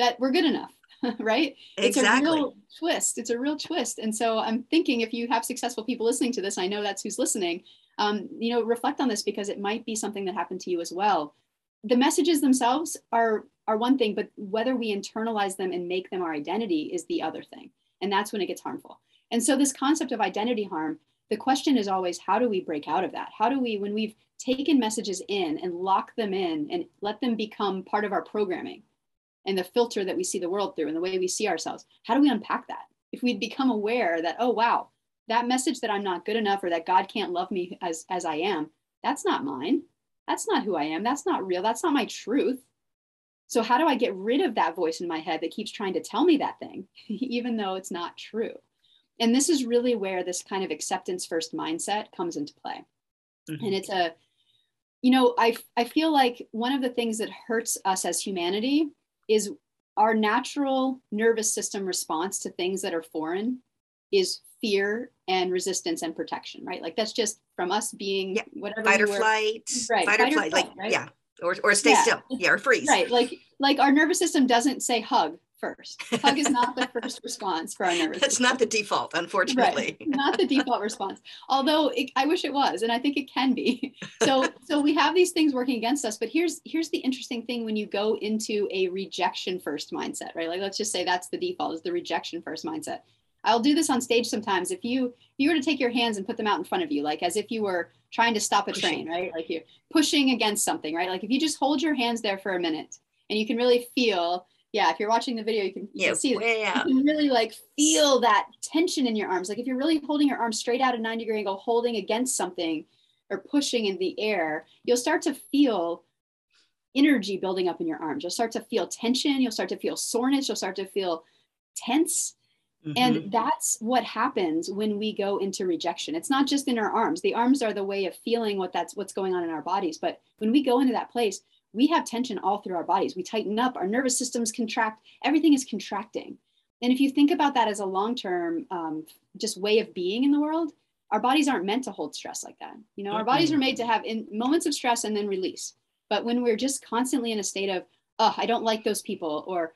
that 0.00 0.18
we're 0.18 0.32
good 0.32 0.44
enough, 0.44 0.74
right? 1.20 1.54
Exactly. 1.76 1.86
It's 1.86 1.96
a 1.96 2.20
real 2.20 2.54
twist. 2.80 3.18
It's 3.18 3.30
a 3.30 3.38
real 3.38 3.56
twist. 3.56 4.00
And 4.00 4.14
so 4.14 4.40
I'm 4.40 4.64
thinking 4.64 5.02
if 5.02 5.14
you 5.14 5.28
have 5.28 5.44
successful 5.44 5.84
people 5.84 6.04
listening 6.04 6.32
to 6.32 6.42
this, 6.42 6.58
I 6.58 6.66
know 6.66 6.82
that's 6.82 7.02
who's 7.02 7.18
listening, 7.18 7.62
um, 7.98 8.28
you 8.40 8.52
know, 8.52 8.64
reflect 8.64 9.00
on 9.00 9.06
this 9.06 9.22
because 9.22 9.48
it 9.48 9.60
might 9.60 9.86
be 9.86 9.94
something 9.94 10.24
that 10.24 10.34
happened 10.34 10.62
to 10.62 10.70
you 10.70 10.80
as 10.80 10.90
well. 10.92 11.36
The 11.84 11.96
messages 11.96 12.40
themselves 12.40 12.96
are 13.12 13.44
are 13.70 13.76
one 13.76 13.96
thing, 13.96 14.16
but 14.16 14.28
whether 14.36 14.74
we 14.74 14.92
internalize 14.92 15.56
them 15.56 15.70
and 15.70 15.86
make 15.86 16.10
them 16.10 16.22
our 16.22 16.34
identity 16.34 16.90
is 16.92 17.04
the 17.06 17.22
other 17.22 17.44
thing. 17.44 17.70
And 18.02 18.10
that's 18.10 18.32
when 18.32 18.42
it 18.42 18.46
gets 18.46 18.60
harmful. 18.60 18.98
And 19.30 19.40
so, 19.40 19.56
this 19.56 19.72
concept 19.72 20.10
of 20.10 20.20
identity 20.20 20.64
harm, 20.64 20.98
the 21.30 21.36
question 21.36 21.78
is 21.78 21.86
always 21.86 22.18
how 22.18 22.40
do 22.40 22.48
we 22.48 22.62
break 22.62 22.88
out 22.88 23.04
of 23.04 23.12
that? 23.12 23.28
How 23.38 23.48
do 23.48 23.60
we, 23.60 23.78
when 23.78 23.94
we've 23.94 24.16
taken 24.40 24.80
messages 24.80 25.22
in 25.28 25.60
and 25.62 25.72
lock 25.72 26.16
them 26.16 26.34
in 26.34 26.68
and 26.72 26.84
let 27.00 27.20
them 27.20 27.36
become 27.36 27.84
part 27.84 28.04
of 28.04 28.12
our 28.12 28.22
programming 28.22 28.82
and 29.46 29.56
the 29.56 29.62
filter 29.62 30.04
that 30.04 30.16
we 30.16 30.24
see 30.24 30.40
the 30.40 30.50
world 30.50 30.74
through 30.74 30.88
and 30.88 30.96
the 30.96 31.00
way 31.00 31.16
we 31.16 31.28
see 31.28 31.46
ourselves, 31.46 31.84
how 32.02 32.14
do 32.14 32.20
we 32.20 32.28
unpack 32.28 32.66
that? 32.66 32.86
If 33.12 33.22
we'd 33.22 33.38
become 33.38 33.70
aware 33.70 34.20
that, 34.20 34.36
oh, 34.40 34.50
wow, 34.50 34.88
that 35.28 35.46
message 35.46 35.78
that 35.80 35.90
I'm 35.90 36.02
not 36.02 36.24
good 36.24 36.34
enough 36.34 36.64
or 36.64 36.70
that 36.70 36.86
God 36.86 37.06
can't 37.08 37.30
love 37.30 37.52
me 37.52 37.78
as, 37.80 38.04
as 38.10 38.24
I 38.24 38.34
am, 38.36 38.70
that's 39.04 39.24
not 39.24 39.44
mine. 39.44 39.82
That's 40.26 40.48
not 40.48 40.64
who 40.64 40.74
I 40.74 40.84
am. 40.84 41.04
That's 41.04 41.24
not 41.24 41.46
real. 41.46 41.62
That's 41.62 41.84
not 41.84 41.92
my 41.92 42.06
truth. 42.06 42.60
So, 43.50 43.64
how 43.64 43.78
do 43.78 43.86
I 43.86 43.96
get 43.96 44.14
rid 44.14 44.40
of 44.42 44.54
that 44.54 44.76
voice 44.76 45.00
in 45.00 45.08
my 45.08 45.18
head 45.18 45.40
that 45.40 45.50
keeps 45.50 45.72
trying 45.72 45.94
to 45.94 46.00
tell 46.00 46.24
me 46.24 46.36
that 46.36 46.60
thing, 46.60 46.86
even 47.08 47.56
though 47.56 47.74
it's 47.74 47.90
not 47.90 48.16
true? 48.16 48.54
And 49.18 49.34
this 49.34 49.48
is 49.48 49.66
really 49.66 49.96
where 49.96 50.22
this 50.22 50.42
kind 50.42 50.62
of 50.64 50.70
acceptance 50.70 51.26
first 51.26 51.52
mindset 51.52 52.06
comes 52.16 52.36
into 52.36 52.54
play. 52.62 52.84
Mm-hmm. 53.50 53.64
And 53.64 53.74
it's 53.74 53.90
a, 53.90 54.14
you 55.02 55.10
know, 55.10 55.34
I, 55.36 55.56
I 55.76 55.82
feel 55.82 56.12
like 56.12 56.46
one 56.52 56.72
of 56.72 56.80
the 56.80 56.90
things 56.90 57.18
that 57.18 57.28
hurts 57.48 57.76
us 57.84 58.04
as 58.04 58.20
humanity 58.20 58.90
is 59.28 59.50
our 59.96 60.14
natural 60.14 61.00
nervous 61.10 61.52
system 61.52 61.84
response 61.84 62.38
to 62.40 62.50
things 62.50 62.82
that 62.82 62.94
are 62.94 63.02
foreign 63.02 63.58
is 64.12 64.42
fear 64.60 65.10
and 65.26 65.50
resistance 65.50 66.02
and 66.02 66.14
protection, 66.14 66.64
right? 66.64 66.82
Like 66.82 66.94
that's 66.94 67.12
just 67.12 67.40
from 67.56 67.72
us 67.72 67.92
being 67.92 68.36
yeah. 68.36 68.42
whatever. 68.52 68.84
Fight 68.84 69.02
or 69.02 69.08
flight. 69.08 69.68
Right. 69.90 70.06
Fight, 70.06 70.18
fight 70.20 70.28
or 70.28 70.32
flight. 70.34 70.52
like, 70.52 70.70
right? 70.78 70.92
yeah 70.92 71.08
or, 71.42 71.56
or 71.62 71.74
stay 71.74 71.90
yeah. 71.90 72.02
still 72.02 72.22
yeah 72.30 72.50
or 72.50 72.58
freeze 72.58 72.88
right 72.88 73.10
like 73.10 73.34
like 73.58 73.78
our 73.78 73.92
nervous 73.92 74.18
system 74.18 74.46
doesn't 74.46 74.82
say 74.82 75.00
hug 75.00 75.38
first 75.60 76.02
hug 76.22 76.38
is 76.38 76.48
not 76.48 76.74
the 76.74 76.88
first 76.88 77.20
response 77.22 77.74
for 77.74 77.84
our 77.84 77.92
nervous 77.92 78.20
that's 78.20 78.36
system. 78.36 78.44
not 78.44 78.58
the 78.58 78.66
default 78.66 79.12
unfortunately 79.14 79.96
right. 80.00 80.08
not 80.08 80.38
the 80.38 80.46
default 80.46 80.80
response 80.80 81.20
although 81.48 81.88
it, 81.88 82.10
i 82.16 82.26
wish 82.26 82.44
it 82.44 82.52
was 82.52 82.82
and 82.82 82.90
i 82.90 82.98
think 82.98 83.16
it 83.16 83.30
can 83.32 83.52
be 83.52 83.94
so 84.22 84.46
so 84.64 84.80
we 84.80 84.94
have 84.94 85.14
these 85.14 85.32
things 85.32 85.52
working 85.52 85.76
against 85.76 86.04
us 86.04 86.16
but 86.16 86.28
here's 86.28 86.60
here's 86.64 86.88
the 86.90 86.98
interesting 86.98 87.42
thing 87.42 87.64
when 87.64 87.76
you 87.76 87.86
go 87.86 88.16
into 88.22 88.66
a 88.72 88.88
rejection 88.88 89.60
first 89.60 89.92
mindset 89.92 90.34
right 90.34 90.48
like 90.48 90.60
let's 90.60 90.78
just 90.78 90.92
say 90.92 91.04
that's 91.04 91.28
the 91.28 91.38
default 91.38 91.74
is 91.74 91.82
the 91.82 91.92
rejection 91.92 92.40
first 92.40 92.64
mindset 92.64 93.00
I'll 93.44 93.60
do 93.60 93.74
this 93.74 93.90
on 93.90 94.00
stage 94.00 94.26
sometimes. 94.26 94.70
If 94.70 94.84
you 94.84 95.06
if 95.06 95.38
you 95.38 95.48
were 95.48 95.56
to 95.56 95.62
take 95.62 95.80
your 95.80 95.90
hands 95.90 96.16
and 96.16 96.26
put 96.26 96.36
them 96.36 96.46
out 96.46 96.58
in 96.58 96.64
front 96.64 96.84
of 96.84 96.92
you, 96.92 97.02
like 97.02 97.22
as 97.22 97.36
if 97.36 97.50
you 97.50 97.62
were 97.62 97.90
trying 98.12 98.34
to 98.34 98.40
stop 98.40 98.68
a 98.68 98.72
train, 98.72 99.08
right? 99.08 99.32
Like 99.32 99.48
you're 99.48 99.62
pushing 99.92 100.30
against 100.30 100.64
something, 100.64 100.94
right? 100.94 101.08
Like 101.08 101.24
if 101.24 101.30
you 101.30 101.38
just 101.38 101.58
hold 101.58 101.80
your 101.80 101.94
hands 101.94 102.20
there 102.20 102.38
for 102.38 102.54
a 102.54 102.60
minute 102.60 102.96
and 103.28 103.38
you 103.38 103.46
can 103.46 103.56
really 103.56 103.86
feel, 103.94 104.46
yeah, 104.72 104.90
if 104.90 104.98
you're 104.98 105.08
watching 105.08 105.36
the 105.36 105.42
video, 105.42 105.64
you 105.64 105.72
can, 105.72 105.82
you 105.82 105.90
yeah, 105.94 106.06
can 106.08 106.16
see 106.16 106.34
that. 106.34 106.86
You 106.86 106.96
can 106.96 107.06
really 107.06 107.28
like 107.28 107.54
feel 107.76 108.20
that 108.20 108.48
tension 108.62 109.06
in 109.06 109.16
your 109.16 109.28
arms. 109.28 109.48
Like 109.48 109.58
if 109.58 109.66
you're 109.66 109.76
really 109.76 110.00
holding 110.06 110.28
your 110.28 110.38
arms 110.38 110.58
straight 110.58 110.80
out 110.80 110.94
at 110.94 111.00
90 111.00 111.24
degree 111.24 111.38
angle, 111.38 111.56
holding 111.56 111.96
against 111.96 112.36
something 112.36 112.84
or 113.30 113.38
pushing 113.38 113.86
in 113.86 113.96
the 113.98 114.18
air, 114.20 114.66
you'll 114.84 114.96
start 114.96 115.22
to 115.22 115.34
feel 115.34 116.04
energy 116.96 117.36
building 117.36 117.68
up 117.68 117.80
in 117.80 117.86
your 117.86 117.98
arms. 117.98 118.24
You'll 118.24 118.30
start 118.30 118.52
to 118.52 118.60
feel 118.60 118.88
tension. 118.88 119.40
You'll 119.40 119.52
start 119.52 119.68
to 119.68 119.76
feel 119.76 119.96
soreness. 119.96 120.48
You'll 120.48 120.56
start 120.56 120.76
to 120.76 120.86
feel 120.86 121.22
tense 121.76 122.34
Mm-hmm. 122.86 122.92
And 122.96 123.32
that's 123.32 123.76
what 123.80 124.04
happens 124.04 124.70
when 124.70 124.98
we 124.98 125.14
go 125.14 125.38
into 125.38 125.66
rejection. 125.66 126.14
It's 126.14 126.30
not 126.30 126.46
just 126.46 126.66
in 126.66 126.78
our 126.78 126.90
arms. 126.90 127.20
The 127.20 127.34
arms 127.34 127.62
are 127.62 127.74
the 127.74 127.84
way 127.84 128.06
of 128.06 128.16
feeling 128.16 128.56
what 128.56 128.72
that's 128.72 128.96
what's 128.96 129.12
going 129.12 129.34
on 129.34 129.44
in 129.44 129.50
our 129.50 129.60
bodies. 129.60 129.98
But 129.98 130.20
when 130.38 130.50
we 130.50 130.62
go 130.62 130.80
into 130.80 130.94
that 130.94 131.10
place, 131.10 131.42
we 131.72 131.86
have 131.88 132.04
tension 132.04 132.38
all 132.38 132.58
through 132.58 132.76
our 132.76 132.84
bodies. 132.84 133.14
We 133.14 133.22
tighten 133.22 133.58
up, 133.58 133.76
our 133.76 133.86
nervous 133.86 134.18
systems 134.18 134.50
contract, 134.50 135.02
everything 135.24 135.52
is 135.52 135.64
contracting. 135.64 136.38
And 136.82 136.92
if 136.92 137.00
you 137.00 137.10
think 137.10 137.30
about 137.30 137.54
that 137.54 137.68
as 137.68 137.80
a 137.80 137.86
long 137.86 138.14
term 138.14 138.66
um, 138.70 139.06
just 139.36 139.60
way 139.60 139.78
of 139.78 139.92
being 139.92 140.24
in 140.24 140.32
the 140.32 140.40
world, 140.40 140.72
our 141.10 141.20
bodies 141.20 141.48
aren't 141.48 141.66
meant 141.66 141.84
to 141.84 141.92
hold 141.92 142.14
stress 142.14 142.44
like 142.44 142.58
that. 142.60 142.74
You 142.96 143.04
know, 143.04 143.12
our 143.12 143.24
bodies 143.24 143.52
are 143.52 143.58
made 143.58 143.76
to 143.76 143.86
have 143.86 144.04
in 144.04 144.26
moments 144.30 144.64
of 144.66 144.74
stress 144.74 145.04
and 145.04 145.16
then 145.16 145.26
release. 145.26 145.74
But 146.08 146.24
when 146.24 146.42
we're 146.42 146.56
just 146.56 146.84
constantly 146.84 147.32
in 147.32 147.40
a 147.40 147.44
state 147.44 147.68
of, 147.68 147.84
oh, 148.18 148.34
I 148.36 148.46
don't 148.46 148.64
like 148.64 148.84
those 148.84 149.02
people, 149.02 149.44
or 149.46 149.74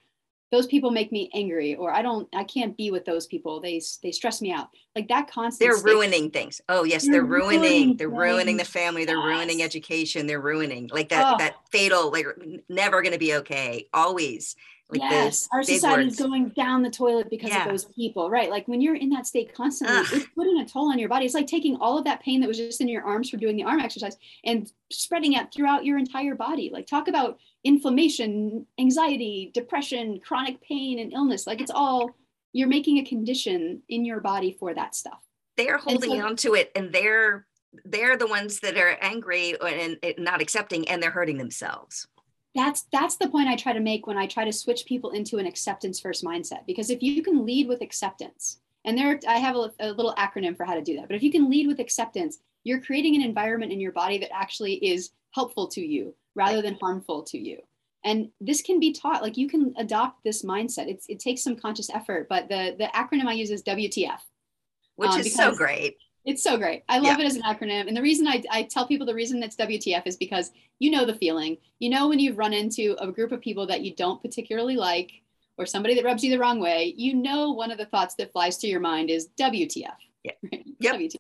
those 0.54 0.66
people 0.66 0.90
make 0.92 1.10
me 1.10 1.28
angry 1.34 1.74
or 1.74 1.92
i 1.92 2.00
don't 2.00 2.28
i 2.32 2.44
can't 2.44 2.76
be 2.76 2.90
with 2.90 3.04
those 3.04 3.26
people. 3.26 3.60
They 3.60 3.82
they 4.02 4.12
stress 4.12 4.40
me 4.40 4.52
out. 4.52 4.68
Like 4.94 5.08
that 5.08 5.28
constant 5.30 5.68
they're 5.68 5.82
ruining 5.82 6.30
things. 6.30 6.60
Oh 6.68 6.84
yes 6.84 7.02
they're, 7.02 7.14
they're 7.14 7.24
ruining, 7.24 7.60
ruining 7.60 7.96
they're 7.96 8.08
ruining 8.08 8.56
the 8.56 8.64
family 8.64 9.04
they're 9.04 9.16
yes. 9.16 9.36
ruining 9.36 9.62
education 9.62 10.26
they're 10.26 10.40
ruining 10.40 10.88
like 10.92 11.08
that 11.08 11.34
oh. 11.34 11.38
that 11.38 11.56
fatal 11.72 12.12
like 12.12 12.26
never 12.68 13.02
going 13.02 13.12
to 13.12 13.18
be 13.18 13.34
okay 13.34 13.86
always 13.92 14.54
like 14.90 15.00
yes 15.00 15.48
our 15.50 15.62
society 15.62 16.08
is 16.08 16.16
going 16.16 16.50
down 16.50 16.82
the 16.82 16.90
toilet 16.90 17.30
because 17.30 17.48
yeah. 17.48 17.64
of 17.64 17.70
those 17.70 17.86
people 17.86 18.30
right 18.30 18.50
like 18.50 18.68
when 18.68 18.80
you're 18.80 18.94
in 18.94 19.08
that 19.08 19.26
state 19.26 19.54
constantly 19.54 19.96
Ugh. 19.96 20.06
it's 20.12 20.26
putting 20.36 20.60
a 20.60 20.66
toll 20.66 20.90
on 20.90 20.98
your 20.98 21.08
body 21.08 21.24
it's 21.24 21.34
like 21.34 21.46
taking 21.46 21.76
all 21.76 21.96
of 21.96 22.04
that 22.04 22.22
pain 22.22 22.40
that 22.40 22.46
was 22.46 22.58
just 22.58 22.80
in 22.80 22.88
your 22.88 23.02
arms 23.02 23.30
from 23.30 23.40
doing 23.40 23.56
the 23.56 23.64
arm 23.64 23.80
exercise 23.80 24.16
and 24.44 24.70
spreading 24.92 25.32
it 25.32 25.52
throughout 25.54 25.86
your 25.86 25.96
entire 25.96 26.34
body 26.34 26.70
like 26.72 26.86
talk 26.86 27.08
about 27.08 27.38
inflammation, 27.64 28.66
anxiety, 28.78 29.50
depression, 29.54 30.20
chronic 30.20 30.60
pain, 30.60 30.98
and 30.98 31.12
illness. 31.12 31.46
Like 31.46 31.60
it's 31.60 31.70
all, 31.70 32.14
you're 32.52 32.68
making 32.68 32.98
a 32.98 33.04
condition 33.04 33.82
in 33.88 34.04
your 34.04 34.20
body 34.20 34.56
for 34.60 34.74
that 34.74 34.94
stuff. 34.94 35.20
They're 35.56 35.78
holding 35.78 36.20
so, 36.20 36.26
on 36.26 36.36
to 36.36 36.54
it 36.54 36.70
and 36.76 36.92
they're 36.92 37.46
they're 37.84 38.16
the 38.16 38.26
ones 38.28 38.60
that 38.60 38.76
are 38.76 38.96
angry 39.00 39.56
and, 39.60 39.98
and 40.00 40.14
not 40.18 40.40
accepting 40.40 40.88
and 40.88 41.02
they're 41.02 41.10
hurting 41.10 41.38
themselves 41.38 42.06
that's 42.54 42.82
that's 42.92 43.16
the 43.16 43.28
point 43.28 43.48
i 43.48 43.56
try 43.56 43.72
to 43.72 43.80
make 43.80 44.06
when 44.06 44.18
i 44.18 44.26
try 44.26 44.44
to 44.44 44.52
switch 44.52 44.84
people 44.86 45.10
into 45.10 45.38
an 45.38 45.46
acceptance 45.46 46.00
first 46.00 46.24
mindset. 46.24 46.66
Because 46.66 46.90
if 46.90 47.02
you 47.02 47.22
can 47.22 47.44
lead 47.44 47.68
with 47.68 47.82
acceptance 47.82 48.60
and 48.84 48.96
there 48.96 49.18
i 49.28 49.38
have 49.38 49.56
a, 49.56 49.72
a, 49.80 49.92
little 49.92 50.14
acronym 50.14 50.56
for 50.56 50.64
how 50.64 50.74
to 50.74 50.82
do 50.82 50.96
that 50.96 51.08
but 51.08 51.16
if 51.16 51.22
you 51.22 51.32
can 51.32 51.50
lead 51.50 51.66
with 51.66 51.80
acceptance 51.80 52.38
you're 52.64 52.80
creating 52.80 53.14
an 53.14 53.22
environment 53.22 53.72
in 53.72 53.80
your 53.80 53.92
body 53.92 54.18
that 54.18 54.34
actually 54.34 54.74
is 54.74 55.10
helpful 55.32 55.68
to 55.68 55.80
you 55.80 56.14
rather 56.34 56.62
than 56.62 56.78
harmful 56.80 57.22
to 57.22 57.38
you. 57.38 57.58
And 58.04 58.28
this 58.40 58.62
can 58.62 58.80
be 58.80 58.92
taught 58.92 59.22
like 59.22 59.36
you 59.36 59.48
can 59.48 59.74
adopt 59.78 60.24
this 60.24 60.42
mindset. 60.42 60.88
It's, 60.88 61.06
it 61.08 61.18
takes 61.18 61.42
some 61.42 61.56
conscious 61.56 61.90
effort 61.90 62.28
but 62.28 62.48
the 62.48 62.74
the 62.78 62.90
acronym 62.94 63.26
i 63.26 63.32
use 63.32 63.50
is 63.50 63.62
wtf 63.62 64.20
which 64.96 65.10
um, 65.10 65.20
is 65.20 65.34
so 65.34 65.54
great 65.54 65.96
it's 66.24 66.42
so 66.42 66.56
great 66.56 66.82
i 66.88 66.98
love 66.98 67.18
yeah. 67.18 67.24
it 67.24 67.26
as 67.26 67.36
an 67.36 67.42
acronym 67.42 67.86
and 67.86 67.96
the 67.96 68.02
reason 68.02 68.26
I, 68.26 68.42
I 68.50 68.62
tell 68.62 68.86
people 68.86 69.06
the 69.06 69.14
reason 69.14 69.40
that's 69.40 69.56
wtf 69.56 70.06
is 70.06 70.16
because 70.16 70.50
you 70.78 70.90
know 70.90 71.04
the 71.04 71.14
feeling 71.14 71.56
you 71.78 71.90
know 71.90 72.08
when 72.08 72.18
you've 72.18 72.38
run 72.38 72.52
into 72.52 72.96
a 72.98 73.10
group 73.10 73.32
of 73.32 73.40
people 73.40 73.66
that 73.66 73.82
you 73.82 73.94
don't 73.94 74.22
particularly 74.22 74.76
like 74.76 75.12
or 75.56 75.66
somebody 75.66 75.94
that 75.94 76.04
rubs 76.04 76.24
you 76.24 76.30
the 76.30 76.38
wrong 76.38 76.60
way 76.60 76.94
you 76.96 77.14
know 77.14 77.52
one 77.52 77.70
of 77.70 77.78
the 77.78 77.86
thoughts 77.86 78.14
that 78.16 78.32
flies 78.32 78.56
to 78.58 78.66
your 78.66 78.80
mind 78.80 79.10
is 79.10 79.28
wtf 79.38 79.94
yeah. 80.24 80.32
yep. 80.80 80.96
WTF. 80.96 81.16